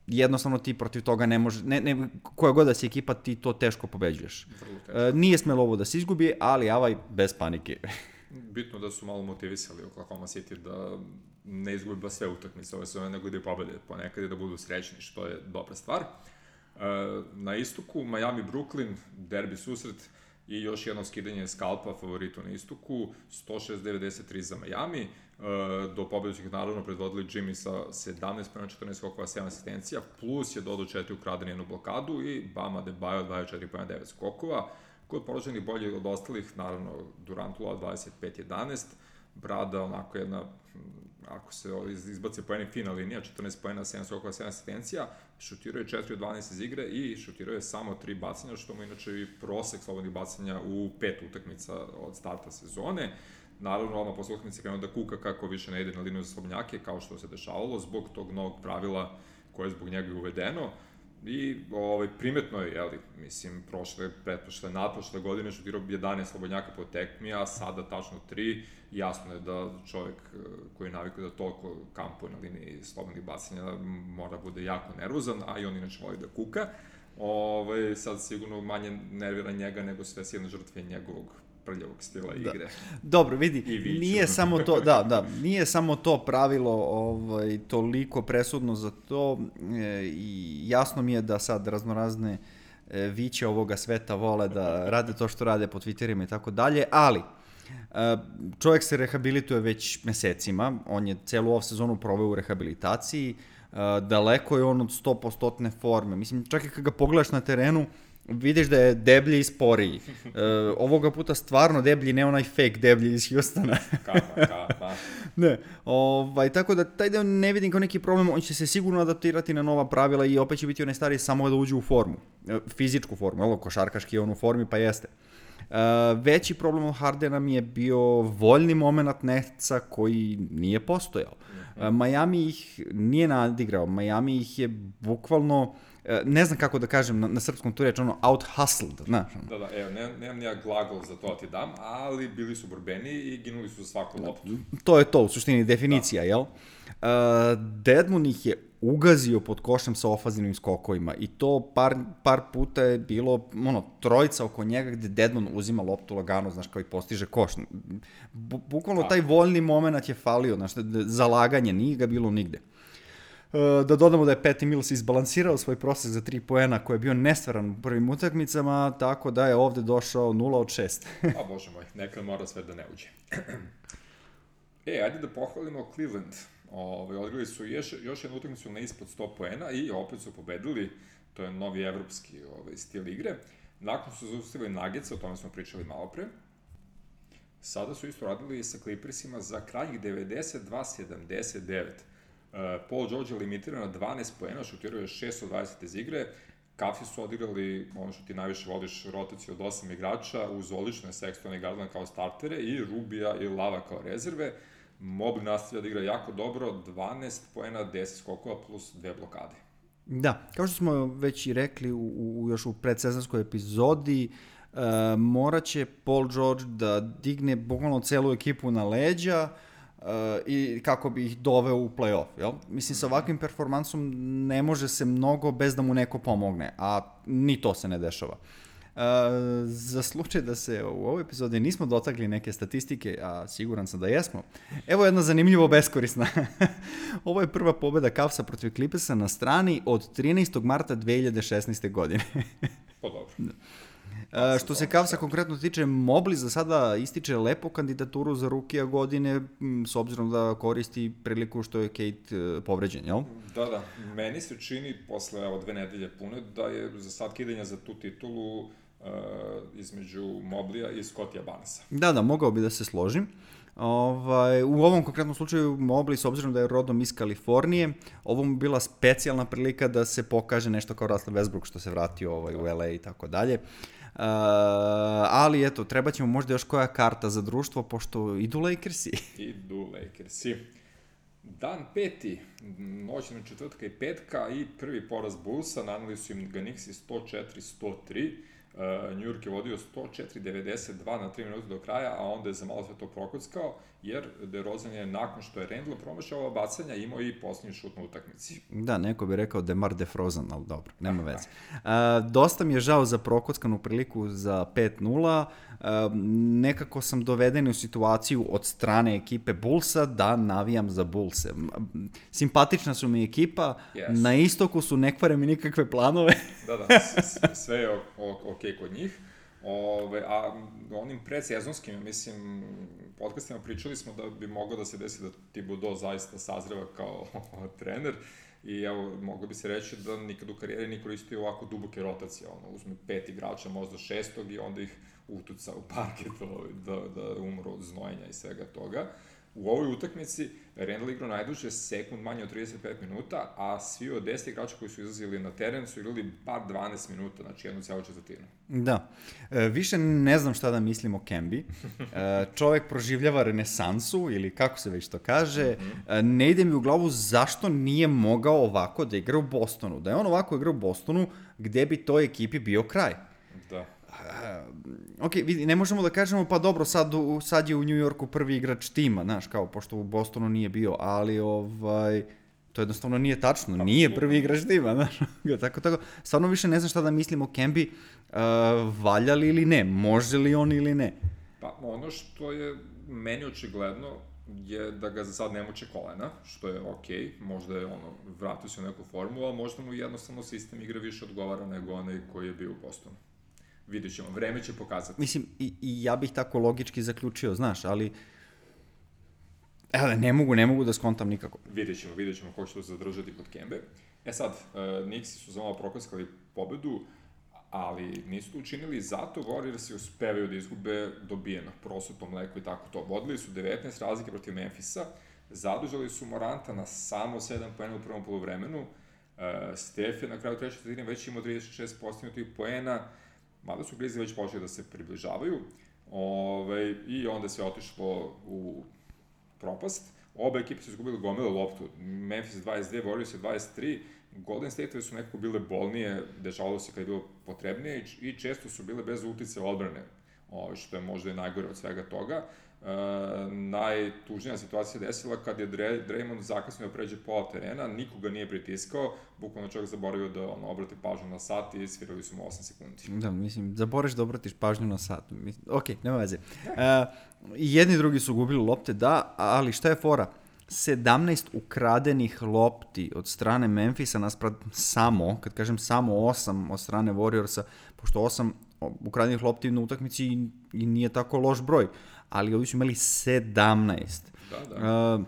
[0.07, 3.53] jednostavno ti protiv toga ne može, ne, ne, koja god da si ekipa, ti to
[3.53, 4.47] teško pobeđuješ.
[4.47, 7.79] Uh, nije smelo ovo da se izgubi, ali avaj bez panike.
[8.55, 10.97] Bitno da su malo motivisali Oklahoma City da
[11.45, 15.01] ne izgubi ba sve utakmice ove sezone, nego da pobede ponekad i da budu srećni,
[15.01, 16.01] što je dobra stvar.
[16.01, 16.31] Uh,
[17.33, 20.09] na istoku, Miami Brooklyn, derbi susret,
[20.47, 25.45] i još jedno skidanje skalpa favoritu na istoku, 106-93 za Miami, uh,
[25.95, 30.55] do pobjede su ih naravno predvodili Jimmy sa 17 pojena, 14 skokova, 7 asistencija, plus
[30.55, 34.69] je dodao 4 ukradene jednu blokadu i Bama Debajo 24 pojena, 9 skokova.
[35.07, 36.91] Kod porođenih bolje od ostalih, naravno
[37.25, 37.79] Durantula
[38.21, 38.85] 25-11,
[39.35, 40.43] Brada onako jedna
[41.27, 46.13] ako se izbace poeni fina linija, 14 poena, 7 skokova, 7 asistencija, šutirao je 4
[46.13, 49.81] od 12 iz igre i šutirao je samo 3 bacanja, što mu inače i prosek
[49.83, 53.13] slobodnih bacanja u pet utakmica od starta sezone.
[53.59, 56.79] Naravno, odmah posle utakmice krenuo da kuka kako više ne ide na liniju za slobnjake,
[56.79, 59.19] kao što se dešavalo, zbog tog novog pravila
[59.51, 60.71] koje je zbog njega uvedeno.
[61.25, 67.33] I ovaj, primetno je, jeli, mislim, prošle, pretprošle, nadprošle godine šutirao 11 slobodnjaka po tekmi,
[67.33, 68.61] a sada tačno 3.
[68.91, 70.37] Jasno je da čovjek eh,
[70.77, 73.63] koji je navikao da toliko kampuje na liniji slobodnih bacanja
[74.07, 76.67] mora da bude jako nervozan, a i on inače voli da kuka.
[77.17, 82.49] Ovaj, sad sigurno manje nervira njega nego sve sjene žrtve njegovog prljavog stila da.
[82.49, 82.69] igre.
[83.01, 83.61] Dobro, vidi,
[83.99, 90.11] nije samo to, da, da, nije samo to pravilo ovaj, toliko presudno za to e,
[90.13, 92.37] i jasno mi je da sad raznorazne
[92.89, 96.83] e, viće ovoga sveta vole da rade to što rade po Twitterima i tako dalje,
[96.91, 98.17] ali e,
[98.59, 104.57] čovjek se rehabilituje već mesecima, on je celu ovu sezonu proveo u rehabilitaciji, e, daleko
[104.57, 107.85] je on od 100% forme, mislim, čak i kad ga pogledaš na terenu,
[108.27, 109.99] vidiš da je deblji i sporiji.
[110.25, 110.41] E,
[110.77, 113.77] ovoga puta stvarno deblji, ne onaj fake deblji iz Houstona.
[114.05, 114.93] kapa, kapa.
[115.35, 119.01] ne, ovaj, tako da taj deo ne vidim kao neki problem, on će se sigurno
[119.01, 122.15] adaptirati na nova pravila i opet će biti onaj stari samo da uđe u formu,
[122.47, 125.07] e, fizičku formu, ovo košarkaški je on u formi, pa jeste.
[125.69, 125.77] Uh,
[126.21, 131.33] veći problem od Hardena mi je bio voljni moment Netca koji nije postojao.
[131.75, 134.67] Uh, Miami ih nije nadigrao, Miami ih je
[134.99, 135.90] bukvalno uh, E,
[136.25, 139.33] ne znam kako da kažem na, na srpskom tu reč, ono out hustled, znaš.
[139.49, 142.67] Da, da, evo, ne, nemam nija glagol za to da ti dam, ali bili su
[142.67, 144.57] borbeni i ginuli su za svaku da, loptu.
[144.83, 146.27] To je to, u suštini definicija, da.
[146.27, 146.39] jel?
[146.41, 146.47] Uh,
[147.83, 152.97] Deadmon ih je ugazio pod košem sa ofazivnim skokovima i to par, par puta je
[152.99, 157.51] bilo ono, trojica oko njega gde Deadmon uzima loptu lagano, znaš, kao i postiže koš.
[158.69, 160.71] Bukvalno taj voljni moment je falio, znaš,
[161.05, 162.59] zalaganje, nije ga bilo nigde.
[163.53, 166.99] Eh, da dodamo da je Patty Mills izbalansirao svoj prosek za 3 poena koji je
[166.99, 171.05] bio nestvaran u prvim utakmicama, tako da je ovde došao 0 od 6.
[171.39, 173.07] A bože moj, neka mora sve da ne uđe.
[174.85, 176.33] e, ajde da pohvalimo Cleveland.
[176.71, 180.89] Ove, odgrali su još, još jednu utakmicu na ispod 100 poena i opet su pobedili,
[181.33, 183.35] to je novi evropski ovaj, stil igre.
[183.79, 186.27] Nakon su zaustavili Nagice, o tome smo pričali malo pre.
[187.61, 191.83] Sada su isto radili sa Clippersima za krajnjih 92-79.
[192.53, 196.27] Eh, Paul George je limitiran na 12 poena, šutirao je 6 od 20 iz igre,
[196.81, 201.55] Kafi su odigrali, ono što ti najviše voliš, rotaciju od 8 igrača, uz odlične Sextona
[201.55, 204.53] i Garland kao startere i Rubija i Lava kao rezerve.
[205.01, 209.55] Mobley nastavlja da igra jako dobro, 12 poena, 10 skokova plus dve blokade.
[210.05, 214.29] Da, kao što smo već i rekli u, u, još u predsezonskoj epizodi,
[214.73, 214.79] uh,
[215.17, 219.49] moraće Paul George da digne bukvalno celu ekipu na leđa,
[220.01, 220.07] uh,
[220.45, 222.51] i kako bi ih doveo u play-off, jel?
[222.69, 224.11] Mislim, sa ovakvim performansom
[224.47, 228.37] ne može se mnogo bez da mu neko pomogne, a ni to se ne dešava.
[228.95, 229.01] Uh,
[229.65, 234.07] za slučaj da se u ovoj epizodi nismo dotakli neke statistike, a siguran sam da
[234.07, 234.43] jesmo,
[234.87, 236.27] evo jedna zanimljivo beskorisna.
[237.25, 240.63] Ovo je prva pobeda Cavsa protiv Clippersa na strani od 13.
[240.63, 241.91] marta 2016.
[241.91, 242.23] godine.
[243.01, 243.53] pa dobro.
[244.31, 249.41] Uh, što se Kavsa konkretno tiče, Mobli za sada ističe lepo kandidaturu za rukija godine,
[249.87, 253.21] s obzirom da koristi priliku što je Kate uh, povređen, jel?
[253.55, 253.83] Da, da.
[254.15, 257.93] Meni se čini, posle evo, dve nedelje pune, da je za sad kidenja za tu
[257.93, 258.67] titulu uh,
[259.75, 261.83] između Moblija i Scottija Banasa.
[261.89, 263.27] Da, da, mogao bi da se složim.
[263.75, 267.93] Ovaj, u ovom konkretnom slučaju Mobley, s obzirom da je rodom iz Kalifornije,
[268.23, 272.35] ovo mu bila specijalna prilika da se pokaže nešto kao Russell Westbrook što se vratio
[272.35, 273.55] ovaj, u LA i tako dalje.
[273.55, 274.00] Uh,
[275.29, 279.11] ali eto, treba ćemo možda još koja karta za društvo, pošto idu Lakersi.
[279.37, 280.55] idu Lakersi.
[281.43, 282.39] Dan peti,
[283.05, 288.33] noć na četvrtka i petka i prvi poraz Bullsa, nanali su im ga Nixi 104-103.
[288.73, 292.65] Uh, New York je vodio 104-92 na 3 minuta do kraja, a onda je za
[292.65, 297.21] malo sve to prokockao, jer DeRozan je nakon što je Randall promašao ova bacanja imao
[297.21, 298.61] i posljednji šut na utakmici.
[298.69, 301.47] Da, neko bi rekao Demar DeFrozen, ali dobro, nema veze.
[301.71, 305.45] Uh, dosta mi je žao za prokockanu priliku za 5-0,
[306.61, 311.53] nekako sam doveden u situaciju od strane ekipe Bullsa da navijam za Bullse.
[312.31, 314.21] Simpatična su mi ekipa, yes.
[314.21, 316.33] na istoku su ne kvare mi nikakve planove.
[316.67, 316.99] da, da,
[317.55, 317.89] sve je
[318.45, 319.19] ok kod njih.
[319.63, 320.53] Ove, a
[320.91, 322.63] onim predsezonskim, mislim,
[323.17, 327.25] podcastima pričali smo da bi moglo da se desi da Thibodeau zaista sazreva kao
[327.79, 328.15] trener
[328.63, 332.47] i evo, moglo bi se reći da nikad u karijeri nije koristio ovako duboke rotacije,
[332.49, 334.95] ono, uzme pet igrača, možda šestog i onda ih
[335.27, 336.31] utuca u parket
[336.85, 339.11] da, da umru od znojenja i svega toga.
[339.55, 344.49] U ovoj utakmici Randall igrao najduže sekund manje od 35 minuta, a svi od 10
[344.49, 348.47] igrača koji su izlazili na teren su igrali bar 12 minuta, znači jednu celu četvrtinu.
[348.67, 349.09] Da.
[349.51, 351.65] E, više ne znam šta da mislim o Kembi.
[352.13, 355.71] E, čovek proživljava renesansu, ili kako se već to kaže.
[355.79, 356.19] Mm -hmm.
[356.19, 359.99] e, ne ide mi u glavu zašto nije mogao ovako da igra u Bostonu.
[359.99, 363.30] Da je on ovako igra u Bostonu, gde bi toj ekipi bio kraj.
[364.41, 368.27] Uh, ok, vidi, ne možemo da kažemo, pa dobro, sad, sad je u New Yorku
[368.27, 372.25] prvi igrač tima, znaš, kao, pošto u Bostonu nije bio, ali, ovaj,
[372.73, 375.19] to jednostavno nije tačno, nije prvi igrač tima, znaš,
[375.59, 377.91] tako, tako, stvarno više ne znam šta da mislim o Kembi,
[378.29, 378.35] uh,
[379.03, 381.13] valja li ili ne, može li on ili ne.
[381.59, 382.75] Pa, ono što je
[383.07, 387.45] meni očigledno, je da ga za sad ne muče kolena, što je okej, okay.
[387.45, 391.25] možda je ono, vratio se u neku formu, a možda mu jednostavno sistem igre više
[391.25, 393.15] odgovara nego onaj koji je bio u Bostonu
[393.91, 395.21] vidjet ćemo, vreme će pokazati.
[395.21, 398.11] Mislim, i, i ja bih tako logički zaključio, znaš, ali
[399.93, 401.59] Evo, ne mogu, ne mogu da skontam nikako.
[401.73, 403.81] Vidjet ćemo, vidjet ćemo ko će to zadržati kod Kembe.
[404.25, 406.99] E sad, uh, Nixi su za malo prokaskali pobedu,
[407.69, 413.03] ali nisu to učinili zato Warriors uspevaju da izgube dobijeno, prosuto mleko i tako to.
[413.03, 415.05] Vodili su 19 razlike protiv Memfisa,
[415.49, 418.85] zadužali su Moranta na samo 7 poena u prvom polovremenu, uh,
[419.75, 423.07] Steph je na kraju treće četvrtine već imao 36 postignutih poena,
[423.63, 425.59] mada su Grizzly već počeli da se približavaju,
[426.11, 428.83] ove, i onda se otišlo u
[429.59, 430.13] propast.
[430.35, 431.89] Obe ekipe su izgubili gomile loptu.
[431.99, 433.99] Memphis 22, Warriors 23,
[434.37, 438.83] Golden State su nekako bile bolnije, dešavalo se kad je bilo potrebnije i često su
[438.83, 440.03] bile bez utice odbrane,
[440.51, 442.45] o, što je možda i najgore od svega toga.
[443.51, 449.69] Najtužnija situacija desila kad je Draymond zakasnio da pređe pola terena, nikoga nije pritiskao, bukvalno
[449.69, 453.21] čovjek zaboravio da ono, obrati pažnju na sat i svirali su mu 8 sekundi.
[453.21, 455.23] Da, mislim, zaboraviš da obratiš pažnju na sat.
[455.69, 456.37] Ok, nema veze.
[456.65, 456.73] Uh,
[457.55, 460.31] jedni drugi su gubili lopte, da, ali šta je fora?
[460.67, 467.61] 17 ukradenih lopti od strane Memfisa nasprat samo, kad kažem samo 8 od strane Warriorsa,
[467.95, 468.51] pošto 8
[469.05, 470.25] ukradenih lopti na utakmici
[470.73, 471.87] i nije tako loš broj
[472.31, 474.21] ali ovi su imali 17.
[474.49, 475.15] Da, da.
[475.15, 475.25] Uh,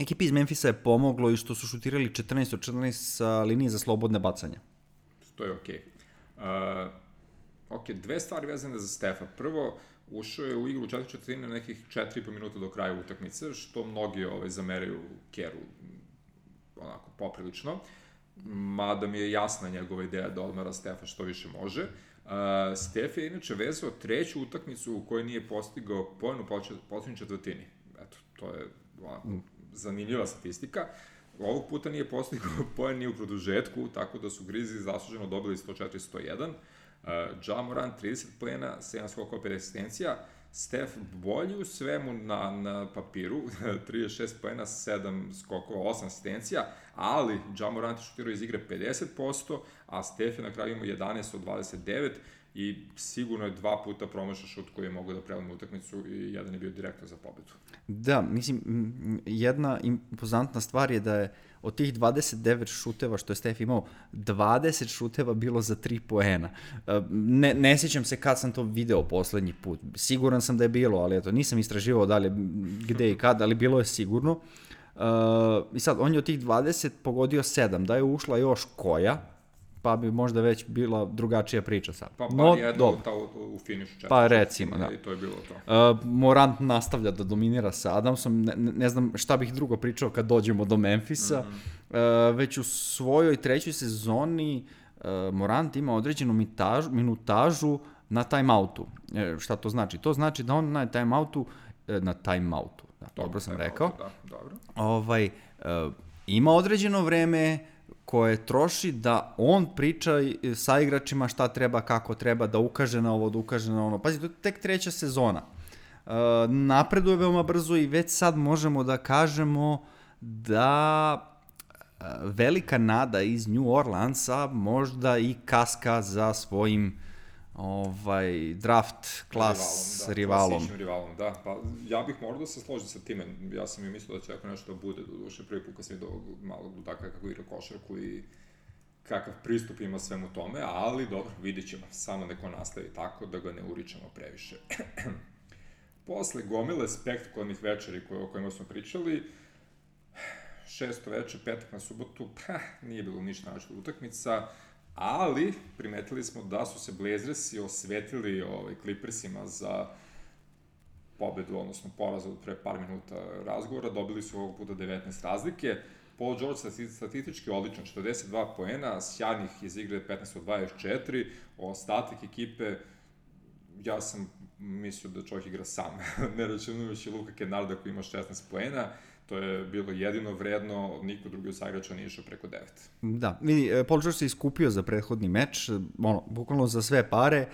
[0.00, 3.78] ekipi iz Memfisa je pomoglo i što su šutirali 14 od 14 sa linije za
[3.78, 4.58] slobodne bacanja.
[5.34, 5.82] To je okej.
[6.38, 6.86] Okay.
[6.86, 6.92] Uh,
[7.68, 9.26] ok, dve stvari vezane za Stefa.
[9.36, 9.78] Prvo,
[10.10, 14.24] ušao je u igru u četiri četvrtine nekih 4,5 minuta do kraja utakmice, što mnogi
[14.24, 15.58] ovaj, zameraju Keru
[16.76, 17.78] onako poprilično.
[18.54, 21.82] Mada mi je jasna njegova ideja da odmara Stefa što više može.
[21.82, 21.88] Uh,
[22.24, 22.30] Uh,
[22.76, 26.46] Stef je inače vezao treću utakmicu u kojoj nije postigao pojen u
[26.88, 27.66] poslednjoj četvrtini.
[28.00, 28.66] Eto, to je
[29.02, 29.28] ovako,
[29.72, 30.86] zanimljiva statistika.
[31.38, 36.48] Ovog puta nije postigao pojen ni u produžetku, tako da su Grizi zasluženo dobili 104-101.
[36.48, 37.08] Uh,
[37.48, 40.26] ja Moran 30 plena, 7 skokova 50 asistencija.
[40.56, 43.42] Stef bolji u svemu na, na papiru,
[43.88, 50.44] 36 pojena, 7 skokova, 8 asistencija, ali Jamorant šutirao iz igre 50%, a Stef je
[50.44, 52.10] na kraju imao 11 od 29
[52.54, 56.52] i sigurno je dva puta promašao šut koji je mogao da prelome utakmicu i jedan
[56.52, 57.52] je bio direktno za pobedu.
[57.88, 58.62] Da, mislim,
[59.26, 64.88] jedna impozantna stvar je da je od tih 29 šuteva što je Stef imao, 20
[64.88, 66.50] šuteva bilo za 3 poena.
[66.86, 69.80] E, ne, ne sjećam se kad sam to video poslednji put.
[69.94, 72.32] Siguran sam da je bilo, ali eto, nisam istraživao dalje
[72.88, 74.32] gde i kad, ali bilo je sigurno.
[74.94, 75.00] Uh,
[75.72, 79.33] I sad, on je od tih 20 pogodio 7, da je ušla još koja,
[79.84, 82.08] pa bi možda već bila drugačija priča sad.
[82.16, 83.00] Pa, pa no, jedno dobro.
[83.04, 84.08] ta u, u finišu četvrta.
[84.08, 84.90] Pa recimo, da.
[84.90, 85.90] I to je bilo to.
[85.90, 90.26] Uh, Morant nastavlja da dominira sa Adamsom, ne, ne znam šta bih drugo pričao kad
[90.26, 91.40] dođemo do Memfisa.
[91.40, 91.52] Mm
[91.92, 92.30] -hmm.
[92.30, 94.64] uh, već u svojoj trećoj sezoni
[94.96, 98.86] uh, Morant ima određenu minutažu, minutažu na timeoutu.
[99.14, 99.98] E, šta to znači?
[99.98, 101.46] To znači da on na timeoutu,
[101.86, 103.92] na timeoutu, da, dobro, dobro sam rekao.
[103.98, 104.56] Da, dobro.
[104.76, 105.92] Ovaj, uh,
[106.26, 107.73] ima određeno vreme,
[108.14, 110.12] koje troši da on priča
[110.54, 113.98] sa igračima šta treba, kako treba, da ukaže na ovo, da ukaže na ono.
[113.98, 115.42] Pazi, to je tek treća sezona.
[115.42, 116.12] Uh,
[116.48, 119.82] napreduje veoma brzo i već sad možemo da kažemo
[120.20, 121.14] da
[122.00, 126.98] uh, velika nada iz New Orleansa možda i kaska za svojim
[127.54, 130.66] ovaj, draft klas rivalom.
[130.66, 131.34] Da, rivalom, da.
[131.44, 133.26] Pa, ja bih morao da se složim sa time.
[133.52, 135.84] Ja sam i mislio da će tako nešto da bude, do duše prvi put kad
[135.84, 136.10] sam vidio
[136.42, 138.22] malog ludaka kako igra košarku i
[139.08, 143.52] kakav pristup ima svemu tome, ali dobro, vidit ćemo, samo neko nastavi tako da ga
[143.52, 144.56] ne uričamo previše.
[146.06, 149.22] Posle gomile spektakularnih večeri koje, o kojima smo pričali,
[150.68, 154.48] šesto veče, petak na subotu, pa, nije bilo ništa našto utakmica,
[154.94, 159.86] ali primetili smo da su se Blazersi osvetili ovaj, Clippersima za
[161.18, 163.14] pobedu, odnosno poraz od pre par minuta
[163.46, 165.76] razgovora, dobili su ovog puta 19 razlike,
[166.18, 171.26] Paul George statistički odličan, 42 poena, sjajnih iz igre 15 od 24,
[171.58, 172.76] ostatak ekipe,
[173.84, 175.98] ja sam mislio da čovjek igra sam,
[176.36, 178.88] ne računujući Luka Kenarda koji ima 16 poena,
[179.26, 182.58] to je bilo jedino vredno, niko drugi od saigrača nije išao preko 9.
[183.02, 187.46] Da, vidi, e, Paul George se iskupio za prethodni meč, ono, bukvalno za sve pare,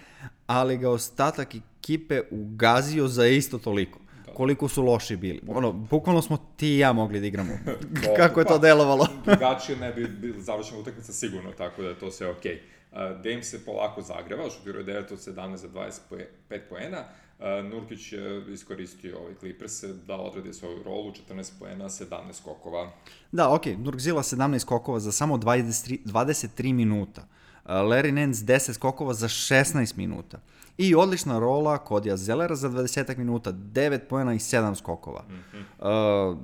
[0.46, 4.32] ali ga ostatak ekipe ugazio za isto toliko da.
[4.32, 5.40] koliko su loši bili.
[5.48, 7.52] Ono, bukvalno smo ti i ja mogli da igramo.
[8.04, 9.06] to, Kako je to pa, delovalo?
[9.26, 12.52] drugačije ne bi bila završena utakmica sigurno, tako da je to sve okej.
[12.52, 12.80] Okay.
[12.92, 17.04] Uh, Dame se polako zagreva, šutirao je 9 od 17 za 25 poena,
[17.70, 22.92] Nurkić je iskoristio ovaj Clippers da odradi svoju rolu, 14 poena, 17 skokova.
[23.32, 27.26] Da, ok, Nurkzila 17 skokova za samo 23, 23 minuta.
[27.64, 30.40] Larry Nance 10 skokova za 16 minuta.
[30.78, 35.24] I odlična rola Kodija Zelera za 20 minuta, 9 poena i 7 skokova.
[35.28, 36.32] Mm -hmm.
[36.32, 36.38] uh,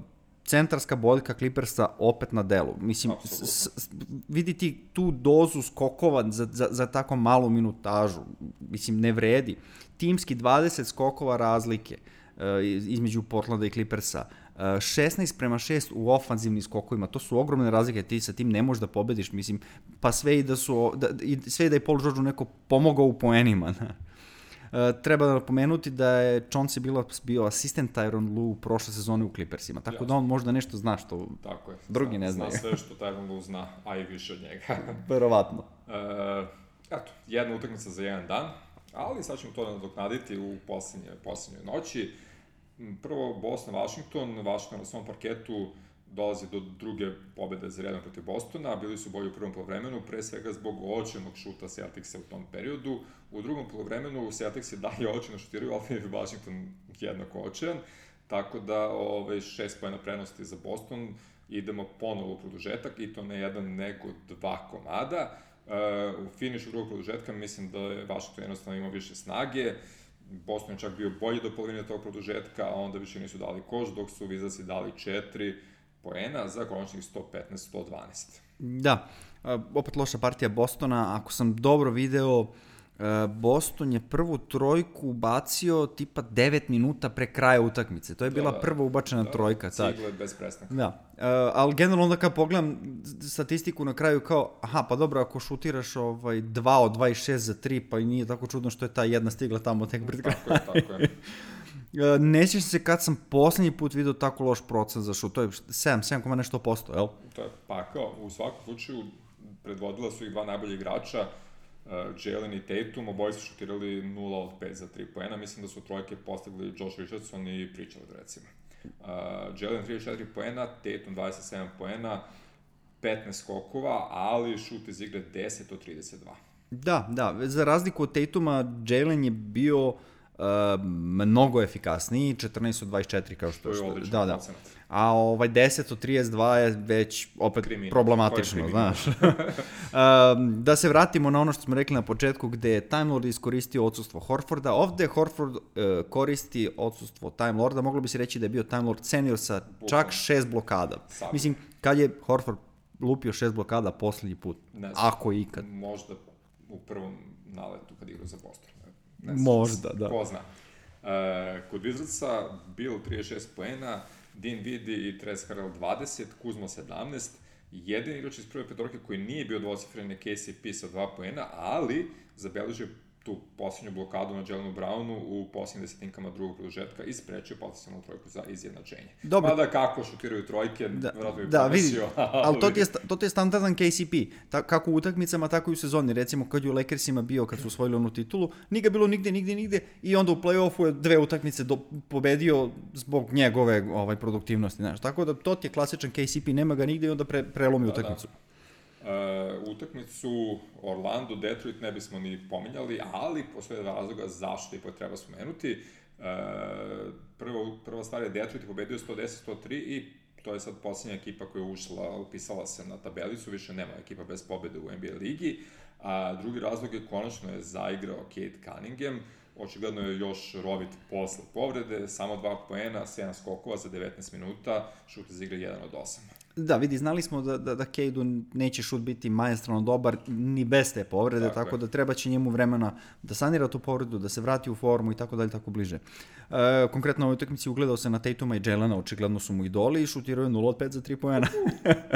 [0.44, 2.74] centarska boljka Clippersa opet na delu.
[2.80, 3.90] Mislim, s, s,
[4.28, 8.20] vidi ti tu dozu skokova za, za, za tako malu minutažu.
[8.70, 9.56] Mislim, ne vredi.
[9.96, 11.98] Timski 20 skokova razlike
[12.36, 12.42] uh,
[12.88, 14.26] između Portlanda i Clippersa.
[14.54, 18.62] Uh, 16 prema 6 u ofanzivnim skokovima, to su ogromne razlike, ti sa tim ne
[18.62, 19.60] možeš da pobediš, mislim,
[20.00, 23.04] pa sve i da su, da, i, sve i da je Paul George neko pomogao
[23.04, 23.74] u poenima,
[24.72, 29.32] Uh, treba da napomenuti da je Chauncey bilo, bio asistent Tyron Lu prošle sezone u
[29.34, 30.06] Clippersima, tako Jasne.
[30.06, 31.76] da on možda nešto zna što tako je.
[31.88, 32.50] drugi zna, ne znaju.
[32.50, 34.64] Zna sve što Tyron Lu zna, a i više od njega.
[35.08, 35.58] Verovatno.
[35.58, 35.94] Uh,
[36.90, 38.50] eto, jedna utakmica za jedan dan,
[38.96, 42.12] ali sad ćemo to nadoknaditi u poslednje, poslednje noći.
[43.02, 45.72] Prvo Boston, Washington, Washington na svom parketu
[46.12, 47.06] dolazi do druge
[47.36, 51.36] pobede za redom protiv Bostona, bili su bolji u prvom polovremenu, pre svega zbog očenog
[51.36, 53.00] šuta Celticsa u tom periodu.
[53.32, 56.68] U drugom polovremenu Celtics je dalje očeno šutiraju, ali Washington
[57.00, 57.78] jednako očean,
[58.26, 61.14] tako da ove, ovaj, šest pojena prenosti za Boston,
[61.48, 65.38] idemo ponovo u produžetak i to ne jedan nego dva komada.
[65.66, 65.72] Uh,
[66.26, 69.74] u finišu drugog produžetka mislim da je Washington jednostavno imao više snage,
[70.30, 73.88] Boston je čak bio bolji do polovine tog produžetka, a onda više nisu dali koš,
[73.94, 75.54] dok su Vizasi dali četiri,
[76.02, 78.40] poena za konačnih 115-112.
[78.58, 79.08] Da,
[79.74, 82.46] opet loša partija Bostona, ako sam dobro video,
[83.28, 88.14] Boston je prvu trojku bacio tipa 9 minuta pre kraja utakmice.
[88.14, 89.70] To je bila da, prva ubačena da, trojka.
[89.70, 90.74] Cigle bez prestanka.
[90.74, 91.22] Da, uh,
[91.54, 92.78] ali generalno onda kad pogledam
[93.20, 97.82] statistiku na kraju kao, aha, pa dobro, ako šutiraš ovaj, 2 od 26 za 3,
[97.90, 100.40] pa nije tako čudno što je ta jedna stigla tamo tek pred krajem.
[100.48, 101.08] Tako je, tako je.
[101.92, 105.48] Uh, nećeš se kad sam poslednji put video tako loš procent za šut, to je
[105.48, 107.08] 7, 7, nešto posto, jel?
[107.34, 109.02] To je, pa kao, u svakom slučaju
[109.62, 111.26] predvodila su ih dva najbolji igrača,
[111.86, 111.92] uh,
[112.24, 115.80] Jalen i Tatum, oboji su šutirali 0 od 5 za 3 poena, mislim da su
[115.80, 118.46] trojke postigli Josh Richardson i Pritchard, recimo.
[118.84, 119.06] Uh,
[119.60, 122.22] Jalen 34 poena, Tatum 27 poena,
[123.02, 126.16] 15 skokova, ali šut iz igre 10 od 32.
[126.70, 129.96] Da, da, za razliku od Tatuma, Jalen je bio uh,
[130.38, 130.44] Uh,
[131.24, 133.62] mnogo efikasniji, 14 od 24 kao što...
[133.62, 134.18] To je odlično.
[134.18, 134.38] Da, da.
[134.88, 137.90] A ovaj 10 od 32 je već opet kriminal.
[137.90, 139.06] problematično, znaš.
[139.06, 139.12] uh,
[140.58, 143.84] da se vratimo na ono što smo rekli na početku, gde je Time Lord iskoristio
[143.84, 144.72] odsustvo Horforda.
[144.72, 145.60] Ovde Horford uh,
[146.10, 149.60] koristi odsustvo Time Lorda, moglo bi se reći da je bio Time Lord senior sa
[149.88, 150.96] čak šest blokada.
[151.08, 151.28] Sad.
[151.32, 152.58] Mislim, kad je Horford
[153.00, 154.56] lupio šest blokada poslednji put?
[154.74, 155.06] Ne znam.
[155.06, 155.64] Ako ikad.
[155.64, 156.14] Možda
[156.68, 158.70] u prvom naletu kad igra za Boston.
[159.22, 160.08] Ne Možda, da.
[160.08, 160.38] Ko zna.
[160.38, 161.08] Uh,
[161.70, 164.02] kod Wizardsa Bill 36 poena,
[164.34, 167.30] Dean Vidi i Tres Harrell 20, Kuzma 17,
[167.72, 172.10] jedini igrač iz prve petorke koji nije bio dvocifren je KCP sa 2 poena, ali
[172.36, 172.88] zabeležio
[173.26, 178.28] tu posljednju blokadu na Jelenu Brownu u posljednjim desetinkama drugog produžetka i sprečio potencijalnu trojku
[178.28, 179.08] za izjednačenje.
[179.22, 179.50] Dobro.
[179.50, 183.26] Mada kako šutiraju trojke, da, vratno bi da, vidi, ali to ti, je, to ti
[183.26, 184.14] je standardan KCP,
[184.48, 186.12] ta, kako u utakmicama, tako i u sezoni.
[186.12, 189.54] Recimo, kad je u Lakersima bio, kad su osvojili onu titulu, nije bilo nigde, nigde,
[189.54, 191.78] nigde i onda u play-offu je dve utakmice do,
[192.08, 194.82] pobedio zbog njegove ovaj, produktivnosti.
[194.82, 195.00] Znaš.
[195.00, 197.92] Tako da to ti je klasičan KCP, nema ga nigde i onda pre, prelomi da,
[197.92, 198.00] da.
[198.00, 198.26] utakmicu.
[198.26, 198.55] Da.
[199.06, 205.82] Uh, utakmicu Orlando, Detroit ne bismo ni pominjali, ali postoje razloga zašto ipak treba spomenuti.
[206.18, 206.24] Uh,
[207.38, 211.64] prva, prva stvar je Detroit je pobedio 110-103 i to je sad posljednja ekipa koja
[211.64, 215.64] je ušla, upisala se na tabelicu, više nema ekipa bez pobede u NBA ligi.
[216.02, 219.20] A drugi razlog je konačno je zaigrao Kate Cunningham,
[219.56, 225.30] očigledno je još rovit posle povrede, samo dva poena, 7 skokova za 19 minuta, šut
[225.30, 226.18] iz igre 1 od 8.
[226.56, 230.92] Da, vidi, znali smo da, da, da Kejdu neće šut biti majestralno dobar ni bez
[230.92, 232.92] te povrede, tako, tako da treba će njemu vremena
[233.22, 235.98] da sanira tu povredu, da se vrati u formu i tako dalje, tako bliže.
[236.50, 240.02] E, konkretno u ovoj utakmici ugledao se na Tatuma i Jelena, očigledno su mu idoli
[240.02, 241.46] i šutirao je 0 od 5 za 3 poena.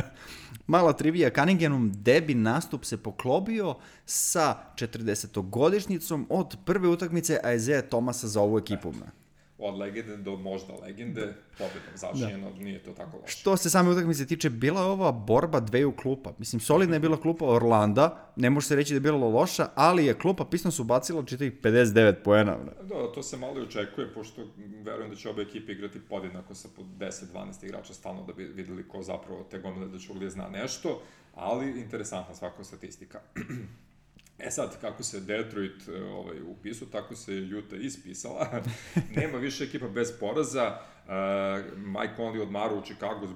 [0.67, 3.75] Mala trivija, Cunninghamom debi nastup se poklopio
[4.05, 8.93] sa 40-godišnjicom od prve utakmice Isaiah Tomasa za ovu ekipu.
[8.93, 9.21] Da
[9.61, 12.65] od legende do možda legende, pobedom začinjeno, da.
[12.65, 13.37] nije to tako loše.
[13.37, 16.33] Što se same utakmice tiče, bila je ova borba dveju klupa.
[16.39, 20.07] Mislim, solidna je bila klupa Orlanda, ne može se reći da je bila loša, ali
[20.07, 22.57] je klupa Pistons ubacila čitavih 59 poena.
[22.83, 24.43] Da, to se malo i očekuje, pošto
[24.85, 28.89] verujem da će obe ekipe igrati podjednako sa po 10-12 igrača stalno da bi videli
[28.89, 31.03] ko zapravo te gomile da će zna nešto,
[31.35, 33.21] ali interesantna svaka statistika.
[34.43, 38.63] E sad, kako se Detroit e, ovaj, upisao, tako se Utah ispisala.
[39.17, 40.79] Nema više ekipa bez poraza.
[41.07, 43.29] Uh, Mike Conley odmaru u Chicago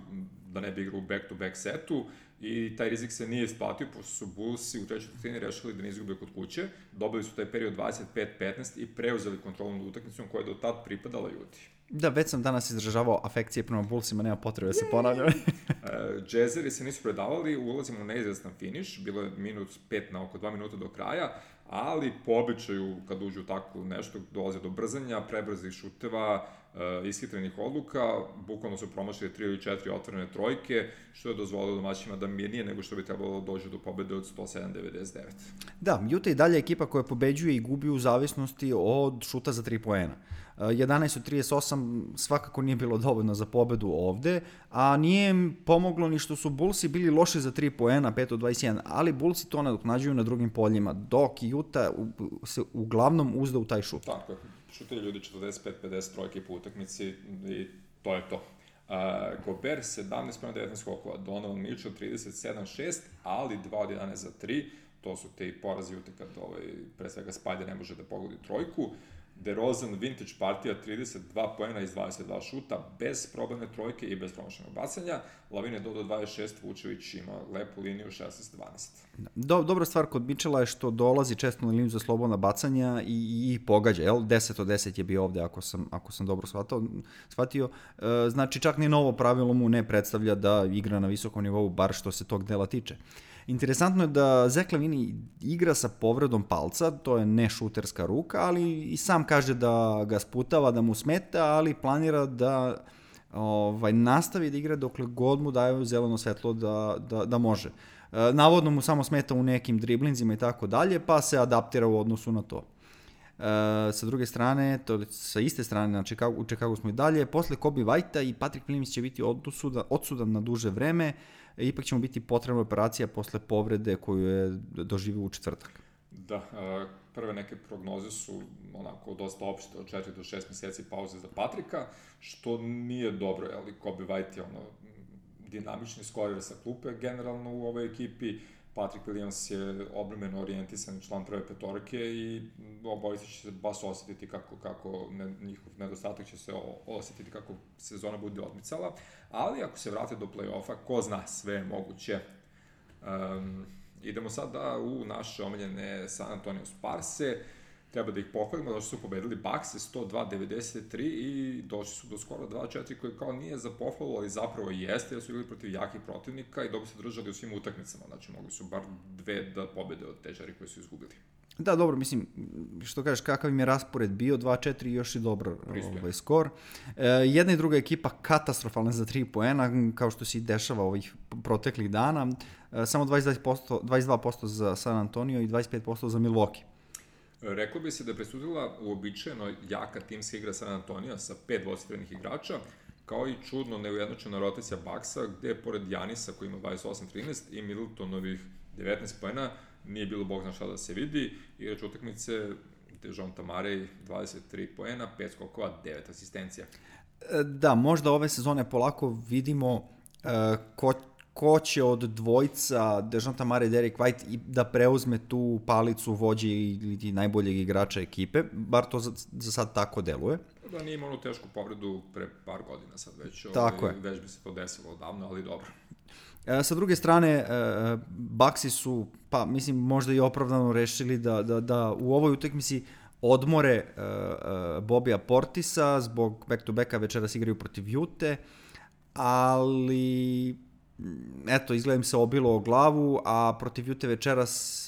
[0.53, 2.07] da ne bi igrao u back-to-back setu
[2.41, 5.89] i taj rizik se nije isplatio, pošto su Bullsi u trećoj četvrtini rešili da ne
[5.89, 10.47] izgube kod kuće, dobili su taj period 25-15 i preuzeli kontrolu nad utakmicom koja je
[10.47, 11.74] do tad pripadala Juti.
[11.91, 15.27] Da, već sam danas izražavao afekcije prema Bullsima, nema potrebe da se ponavljam.
[15.27, 15.33] uh,
[16.33, 20.51] Jazzeri se nisu predavali, ulazimo u neizvestan finish, bilo je minut pet na oko dva
[20.51, 21.33] minuta do kraja,
[21.69, 28.01] ali po običaju kad uđu tako nešto dolaze do brzanja, prebrzih šuteva, uh, ishitrenih odluka,
[28.47, 32.83] bukvalno su promašili tri ili četiri otvorene trojke, što je dozvolilo domaćima da mirnije nego
[32.83, 35.21] što bi trebalo da dođe do pobede od 107-99.
[35.81, 39.79] Da, Utah je dalje ekipa koja pobeđuje i gubi u zavisnosti od šuta za 3
[39.79, 40.15] poena.
[40.59, 44.41] 11 od 38 svakako nije bilo dovoljno za pobedu ovde,
[44.71, 48.41] a nije im pomoglo ni što su Bullsi bili loši za 3 poena, 5 od
[48.41, 51.87] 21, ali Bullsi to nadoknađuju na drugim poljima, dok Utah
[52.45, 54.05] se uglavnom uzda u taj šut.
[54.05, 54.39] Tako je,
[54.73, 57.15] šutili ljudi 45-50 trojke po utakmici
[57.49, 57.67] i
[58.03, 58.43] to je to.
[58.89, 58.95] Uh,
[59.47, 64.65] Gober 17 prema 19 skokova, Donovan Mitchell 37-6, ali 2 od 11 za 3,
[65.01, 66.63] to su te porazi ute kad ovaj,
[66.99, 68.83] pre svega Spajder ne može da pogodi trojku.
[68.83, 68.91] Uh,
[69.41, 75.21] DeRozan vintage partija 32 poena iz 22 šuta, bez probane trojke i bez promašenog bacanja.
[75.51, 78.31] Lavine do 26, Vučević ima lepu liniju 16-12.
[79.35, 83.55] Do, dobra stvar kod Mičela je što dolazi često na liniju za slobodna bacanja i,
[83.55, 84.17] i, pogađa, jel?
[84.17, 86.83] 10 od 10 je bio ovde, ako sam, ako sam dobro shvatao,
[87.29, 87.71] shvatio.
[87.99, 91.93] E, znači, čak ni novo pravilo mu ne predstavlja da igra na visokom nivou, bar
[91.93, 92.97] što se tog dela tiče.
[93.47, 98.83] Interesantno je da Zach Lavini igra sa povredom palca, to je ne šuterska ruka, ali
[98.83, 102.85] i sam kaže da ga sputava, da mu smeta, ali planira da
[103.33, 107.69] ovaj, nastavi da igra dokle god mu daju zeleno svetlo da, da, da može.
[108.13, 111.99] E, navodno mu samo smeta u nekim driblinzima i tako dalje, pa se adaptira u
[111.99, 112.65] odnosu na to.
[113.39, 113.45] Uh,
[113.93, 117.57] sa druge strane, to sa iste strane, na Chicago, u Chicago smo i dalje, posle
[117.57, 121.95] Kobe White-a i Patrick Williams će biti odsudan, odsudan na duže vreme, E, ipak će
[121.95, 125.81] mu biti potrebna operacija posle povrede koju je doživio u četvrtak.
[126.11, 126.43] Da,
[127.15, 128.43] prve neke prognoze su
[128.75, 131.87] onako dosta opšte od 4 do 6 meseci pauze za Patrika,
[132.21, 134.61] što nije dobro, ali Kobe White je ono
[135.49, 138.39] dinamični skorer sa klupe generalno u ovoj ekipi,
[138.75, 142.43] Patrick Williams je obrmeno orijentisan član prve petorke i
[142.85, 146.53] obojice će se baš osetiti kako, kako ne, njihov nedostatak će se
[146.87, 148.95] osetiti kako sezona bude odmicala,
[149.31, 152.21] ali ako se vrate do play-offa, ko zna, sve je moguće.
[153.03, 153.67] Um,
[154.03, 157.37] idemo sada u naše omiljene San Antonio Sparse.
[157.41, 157.64] Uh,
[157.95, 162.95] treba da ih pohvalimo, što su pobedili Bakse 102-93 i došli su do skoro 2-4
[163.01, 166.71] koji kao nije za pohvalu, ali zapravo jeste, jer su igrali protiv jakih protivnika i
[166.71, 168.81] dobro se držali u svim utakmicama, znači mogli su bar
[169.17, 171.15] dve da pobede od te četiri koje su izgubili.
[171.59, 172.27] Da, dobro, mislim,
[172.85, 175.59] što kažeš, kakav im je raspored bio, 2-4 još i dobro
[176.01, 176.49] ovaj, skor.
[176.97, 181.15] E, jedna i druga ekipa katastrofalna za 3 poena, kao što se i dešava ovih
[181.43, 182.27] proteklih dana.
[182.73, 186.74] E, samo 22%, 22% za San Antonio i 25% za Milwaukee.
[187.47, 192.13] Reklo bi se da je presudila uobičajeno jaka timska igra San Antonija sa pet dvosifrenih
[192.13, 192.59] igrača,
[193.07, 198.41] kao i čudno neujednačena rotacija Baksa, gde pored Janisa koji ima 28-13 i Middletonovih
[198.79, 199.51] 19 pojena,
[199.87, 201.39] nije bilo bog zna šta da se vidi.
[201.59, 202.49] Igrač utakmice
[203.03, 206.67] Dejon Tamarej 23 poena, 5 skokova, 9 asistencija.
[207.21, 210.31] E, da, možda ove sezone polako vidimo uh,
[210.77, 210.93] ko
[211.35, 216.49] ko će od dvojca Dejonta Mare i Derek White i da preuzme tu palicu vođe
[216.49, 220.39] ili najboljeg igrača ekipe, bar to za, za sad tako deluje.
[220.73, 223.47] Da nije imao onu tešku povredu pre par godina sad već.
[223.55, 224.01] Tako ovaj, je.
[224.01, 225.67] Već bi se to desilo odavno, ali dobro.
[226.47, 227.47] E, sa druge strane, e,
[228.19, 232.85] Baksi su, pa mislim, možda i opravdano rešili da, da, da u ovoj utakmici
[233.23, 238.37] odmore e, e, Bobija Portisa zbog back-to-backa večeras igraju protiv Jute,
[239.15, 240.59] ali
[241.49, 244.85] eto, izgleda im se obilo o glavu, a protiv Jute večeras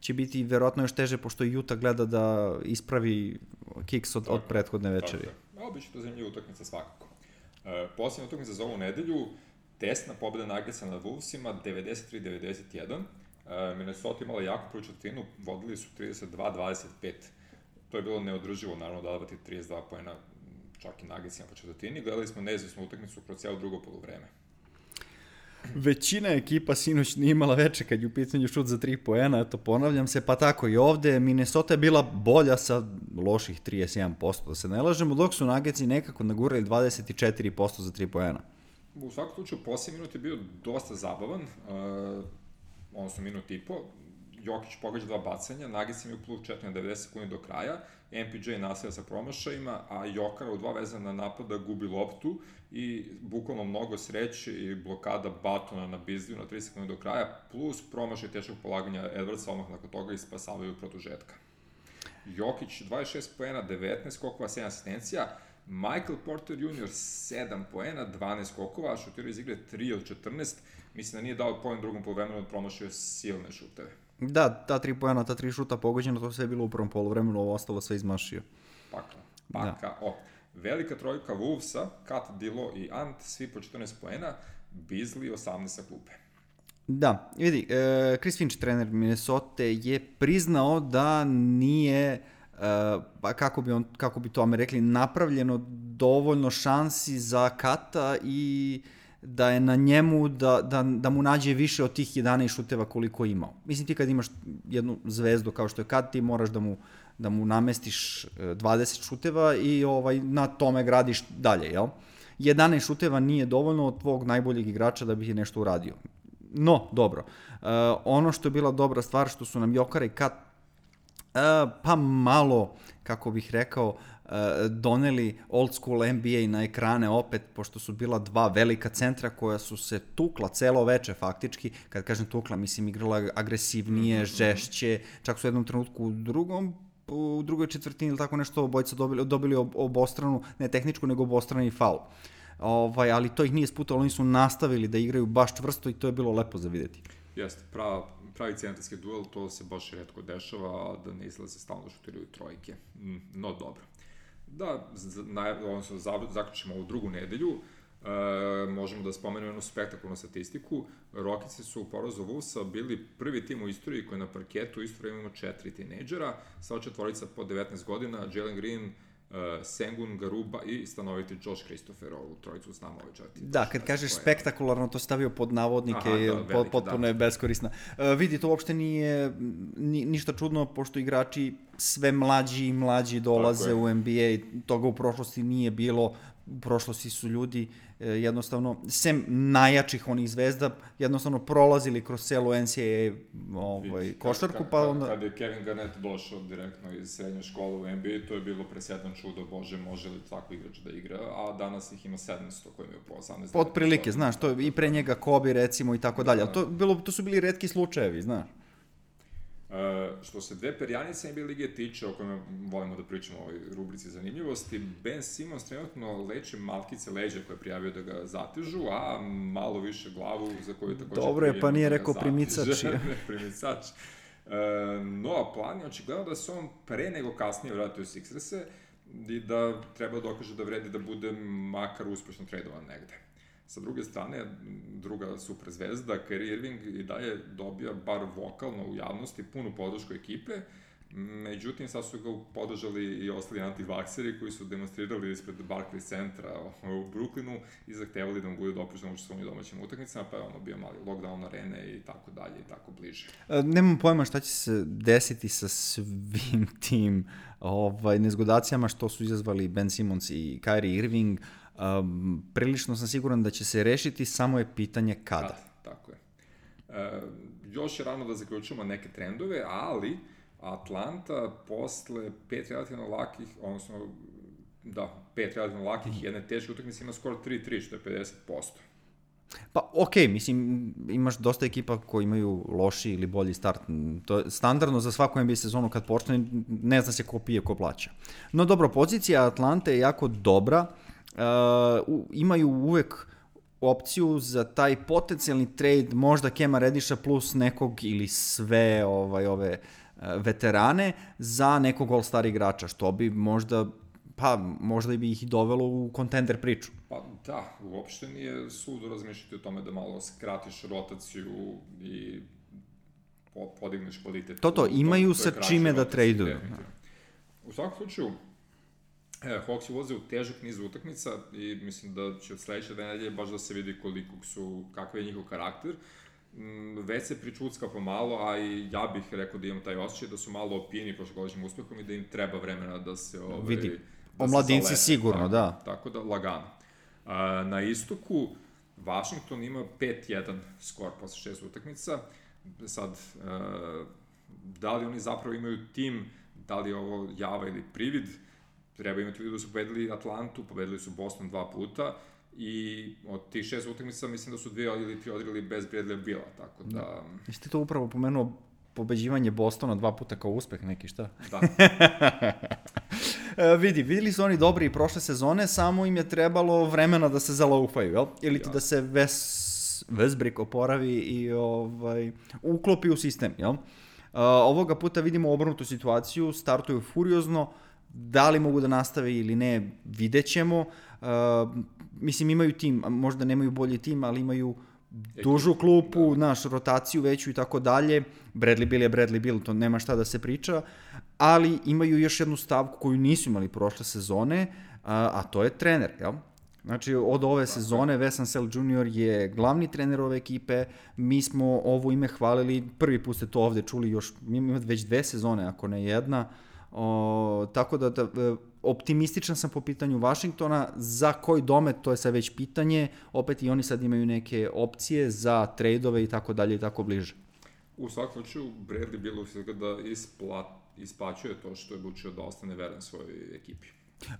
[0.00, 3.38] će biti verovatno još teže, pošto Juta gleda da ispravi
[3.86, 5.26] kiks od, od prethodne večeri.
[5.26, 5.68] Tako je.
[5.68, 7.06] A, biće to zanimljiva utakmica svakako.
[7.64, 9.26] E, posljednja utakmica za ovu nedelju,
[9.78, 13.02] tesna pobjeda Nuggetsa nad Wolvesima, 93-91.
[13.48, 17.12] E, Minnesota imala jako prvu četvrtinu, vodili su 32-25.
[17.90, 20.14] To je bilo neodrživo, naravno, dodavati 32 pojena
[20.78, 22.00] čak i Nuggetsima po četvrtini.
[22.00, 24.26] Gledali smo neizvisnu utakmicu kroz cijelo drugo polovreme.
[25.74, 29.56] Većina ekipa sinoć nije imala veče kad je u pitanju šut za 3 poena, eto
[29.58, 31.20] ponavljam se, pa tako i ovde.
[31.20, 32.82] Minnesota je bila bolja sa
[33.16, 38.40] loših 31%, da se ne lažemo, dok su Nuggetsi nekako nagurali 24% za 3 poena.
[38.94, 42.24] U svakom slučaju, posljednji minut je bio dosta zabavan, uh,
[42.94, 43.74] odnosno minut i po.
[44.42, 47.80] Jokić pogađa dva bacanja, Nuggets imaju plus 4 na 90 sekundi do kraja,
[48.12, 52.40] MPJ nastavlja sa promašajima, a Jokara u dva vezana napada gubi loptu
[52.72, 57.90] i bukvalno mnogo sreće i blokada Batona na Bizliju na 30 sekundi do kraja, plus
[57.90, 61.34] promašaj teškog polaganja Edwardsa odmah nakon toga i spasavaju produžetka.
[62.26, 66.88] Jokić 26 poena, 19 skokova, 7 asistencija, Michael Porter Jr.
[66.88, 70.56] 7 poena, 12 skokova, šutirao iz igre 3 od 14,
[70.94, 73.90] mislim da nije dao poen drugom polovremenu, promašio silne šuteve.
[74.20, 77.40] Da, ta tri pojena, ta tri šuta pogođena, to sve je bilo u prvom polovremenu,
[77.40, 78.42] ovo ostalo sve izmašio.
[78.90, 79.16] Paka,
[79.52, 79.98] paka, da.
[80.00, 80.16] o.
[80.62, 84.34] Velika trojka Wolvesa, Kat, Dilo i Ant, svi po 14 poena,
[84.72, 86.12] Beasley 18 sa klupe.
[86.86, 92.20] Da, vidi, e, Chris Finch, trener Minnesota, je priznao da nije, e,
[93.20, 95.64] pa kako bi, on, kako bi to ame rekli, napravljeno
[95.96, 98.82] dovoljno šansi za Kata i
[99.22, 103.24] da je na njemu da, da, da mu nađe više od tih 11 šuteva koliko
[103.24, 103.54] je imao.
[103.64, 104.26] Mislim ti kad imaš
[104.68, 106.76] jednu zvezdu kao što je Kat, ti moraš da mu
[107.18, 111.86] da mu namestiš 20 šuteva i ovaj na tome gradiš dalje, jel?
[112.38, 115.94] 11 šuteva nije dovoljno od tvog najboljeg igrača da bi ti nešto uradio.
[116.54, 117.24] No, dobro.
[117.62, 117.68] Uh,
[118.04, 122.74] ono što je bila dobra stvar što su nam Jokara i Kat uh, pa malo,
[123.02, 124.30] kako bih rekao, uh,
[124.70, 129.76] doneli old school NBA na ekrane opet, pošto su bila dva velika centra koja su
[129.76, 135.48] se tukla celo veče faktički, kad kažem tukla, mislim igrala agresivnije, žešće, čak su u
[135.48, 136.74] jednom trenutku u drugom
[137.08, 141.98] u drugoj četvrtini ili tako nešto obojca dobili, dobili obostranu, ne tehničku, nego obostrani faul.
[142.58, 146.06] Ovaj, ali to ih nije sputalo, oni su nastavili da igraju baš čvrsto i to
[146.06, 147.02] je bilo lepo za videti.
[147.36, 151.90] Jeste, prava, pravi centarski duel, to se baš redko dešava, da ne izlaze stalno da
[151.90, 152.74] šutiraju trojke.
[153.00, 153.82] Mm, no dobro.
[154.46, 154.88] Da,
[155.26, 155.98] na, odnosno,
[156.30, 157.60] zaključimo ovu drugu nedelju.
[158.04, 160.84] E, možemo da spomenemo jednu spektakulnu statistiku.
[161.12, 165.20] Rokice su u porazu Vulsa bili prvi tim u istoriji koji na parketu isto vreme
[165.20, 171.36] ima četiri tinejdžera, sva četvorica po 19 godina, Jalen Green, uh, Sengun, Garuba i stanoviti
[171.42, 173.42] Josh Christopher, ovu trojicu s nama ovaj četiri.
[173.46, 177.06] Da, kad kažeš spektakularno, to stavio pod navodnike, Aha, da, veliki, potpuno da.
[177.06, 177.70] je beskorisna.
[177.70, 179.32] Uh, vidi, to uopšte nije
[179.76, 185.42] ni, ništa čudno, pošto igrači sve mlađi i mlađi dolaze u NBA, toga u prošlosti
[185.42, 186.14] nije bilo,
[186.46, 193.12] u prošlosti su ljudi e, jednostavno, sem najjačih onih zvezda, jednostavno prolazili kroz celu NCAA
[193.54, 195.06] ovaj, košarku, kad, pa onda...
[195.06, 199.14] Kad je Kevin Garnett došao direktno iz srednje škole u NBA, to je bilo presedan
[199.14, 203.02] čudo, bože, može li tako igrač da igra, a danas ih ima 700 koji imaju
[203.08, 203.52] po 18.
[203.52, 206.66] Pod prilike, znaš, to je i pre njega Kobe recimo i tako dalje, ali to,
[206.66, 208.57] bilo, to su bili redki slučajevi, znaš.
[209.68, 209.74] Uh,
[210.22, 214.10] što se dve perjanice NBA lige tiče, o kojima volimo da pričamo u ovoj rubrici
[214.10, 219.20] zanimljivosti, Ben Simmons trenutno leče malkice leđa koje je prijavio da ga zatežu, a
[219.52, 221.20] malo više glavu za koju takođe...
[221.20, 222.82] Dobro je, pa nije da rekao primicač.
[222.84, 223.86] ne, primicač.
[224.46, 224.52] Uh,
[225.06, 228.64] no, a plan je očigledno da se on pre nego kasnije vratio Sixerse
[229.28, 231.32] i da treba da dokaže da vredi da bude
[231.72, 233.27] makar uspešno tradovan negde.
[233.68, 234.44] Sa druge strane,
[234.94, 240.52] druga super zvezda, Kyrie Irving i dalje dobija bar vokalno u javnosti punu podršku ekipe,
[241.14, 247.10] Međutim, sad su ga podržali i ostali antivakseri koji su demonstrirali ispred Barclays centra u
[247.12, 250.76] Brooklynu i zahtevali da mu bude dopušteno učestvovanje u domaćim utakmicama, pa je ono bio
[250.76, 253.26] mali lockdown arene i tako dalje i tako bliže.
[253.48, 257.28] E, nemam pojma šta će se desiti sa svim tim
[257.60, 261.40] ovaj, nezgodacijama što su izazvali Ben Simmons i Kyrie Irving.
[261.78, 265.48] Um, prilično sam siguran da će se rešiti, samo je pitanje kada.
[265.48, 266.18] Kad, tako je.
[266.88, 267.20] E,
[267.70, 270.18] još je rano da zaključujemo neke trendove, ali
[270.60, 273.94] Atlanta posle pet relativno lakih, odnosno
[274.84, 278.62] da, pet relativno lakih i jedne teške utakmice ima skoro 3-3, što je 50%.
[279.72, 283.80] Pa, okej, okay, mislim, imaš dosta ekipa koji imaju loši ili bolji start.
[284.24, 287.74] To je standardno za svaku NBA sezonu kad počne, ne zna se ko pije, ko
[287.74, 288.10] plaća.
[288.52, 290.80] No dobro, pozicija Atlante je jako dobra.
[290.80, 291.07] Uh,
[292.32, 293.26] imaju uvek
[293.80, 299.80] opciju za taj potencijalni trade, možda Kema Rediša plus nekog ili sve ovaj, ove
[300.16, 303.86] uh, veterane za nekog all-star igrača, što bi možda
[304.36, 306.90] pa možda bi ih dovelo u kontender priču.
[307.08, 312.40] Pa da, uopšte nije sudo razmišljati o tome da malo skratiš rotaciju i
[313.80, 314.60] podigneš kvalitet.
[314.60, 316.56] To to, imaju sa čime da traduju.
[317.66, 318.30] U svakom slučaju,
[319.42, 323.48] E, Hawks ulaze u težak niz utakmica i mislim da će od sledeće nedelje baš
[323.48, 325.94] da se vidi koliko su, kakav je njihov karakter.
[326.56, 330.36] Mm, već se pričucka pomalo, a i ja bih rekao da imam taj osjećaj da
[330.36, 333.40] su malo opijeni prošlogodišnjim uspehom i da im treba vremena da se...
[333.40, 335.82] Ovaj, vidi, da omladinci sigurno, da.
[335.84, 336.70] Tako da, lagano.
[337.24, 338.48] A, na istoku,
[338.96, 342.18] Washington ima 5-1 skor posle šest utakmica.
[342.86, 344.04] Sad, a,
[344.62, 346.30] da li oni zapravo imaju tim,
[346.68, 348.26] da li je ovo java ili privid,
[348.98, 352.16] treba imati vidu da su pobedili Atlantu, pobedili su Boston dva puta
[352.56, 356.44] i od tih šest utakmica mislim da su dve ili tri odigrali bez Bradley Bila,
[356.56, 356.98] tako da...
[356.98, 357.22] da.
[357.46, 358.52] Jeste ti to upravo pomenuo
[358.94, 361.30] pobeđivanje Bostona dva puta kao uspeh neki, šta?
[361.50, 361.60] Da.
[363.64, 367.40] e, vidi, videli su oni dobri i prošle sezone, samo im je trebalo vremena da
[367.40, 368.26] se zalaufaju, jel?
[368.42, 368.72] Ili ti ja.
[368.72, 372.32] da se Ves, Vesbrik oporavi i ovaj,
[372.62, 373.70] uklopi u sistem, jel?
[373.70, 377.70] Uh, ovoga puta vidimo obrnutu situaciju, startuju furiozno,
[378.08, 380.80] da li mogu da nastave ili ne, vidjet ćemo.
[380.80, 381.28] Uh,
[382.20, 384.74] mislim, imaju tim, možda nemaju bolji tim, ali imaju
[385.42, 386.46] dužu klupu, da.
[386.46, 388.24] naš, rotaciju veću i tako dalje.
[388.54, 390.82] Bradley Bill je Bradley Bill, to nema šta da se priča,
[391.38, 394.66] ali imaju još jednu stavku koju nisu imali prošle sezone,
[395.04, 396.32] a, a to je trener, jel?
[396.84, 399.06] Znači, od ove sezone Vesan Sel Jr.
[399.06, 400.84] je glavni trener ove ekipe,
[401.16, 405.04] mi smo ovo ime hvalili, prvi put ste to ovde čuli još, mi imamo već
[405.04, 406.48] dve sezone, ako ne jedna,
[406.90, 412.16] o, tako da, da e, optimističan sam po pitanju Vašingtona, za koji domet to je
[412.16, 416.74] sad već pitanje, opet i oni sad imaju neke opcije za trejdove i tako dalje
[416.74, 417.34] i tako bliže.
[417.96, 420.66] U svakom slučaju, Bradley bilo se da isplat,
[420.98, 423.88] isplaćuje to što je odlučio da ostane veran svojoj ekipi.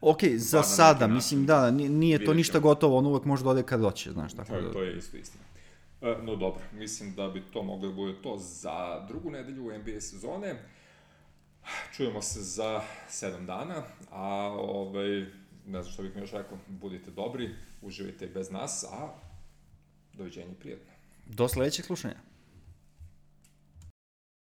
[0.01, 3.81] Ok, za sada, mislim da, nije to ništa gotovo, on uvek može da ode kad
[3.81, 4.73] doće, znaš, tako da...
[4.73, 5.45] To je isto istina.
[6.03, 10.01] E, no dobro, mislim da bi to moglo da bude to za drugu nedelju NBA
[10.01, 10.63] sezone.
[11.97, 14.25] Čujemo se za 7 dana, a
[14.59, 15.09] ovaj,
[15.67, 19.09] ne znam što bih mi još rekao, budite dobri, uživajte bez nas, a
[20.13, 20.93] doviđenje prijetno.
[21.27, 22.28] Do sledećeg slušanja.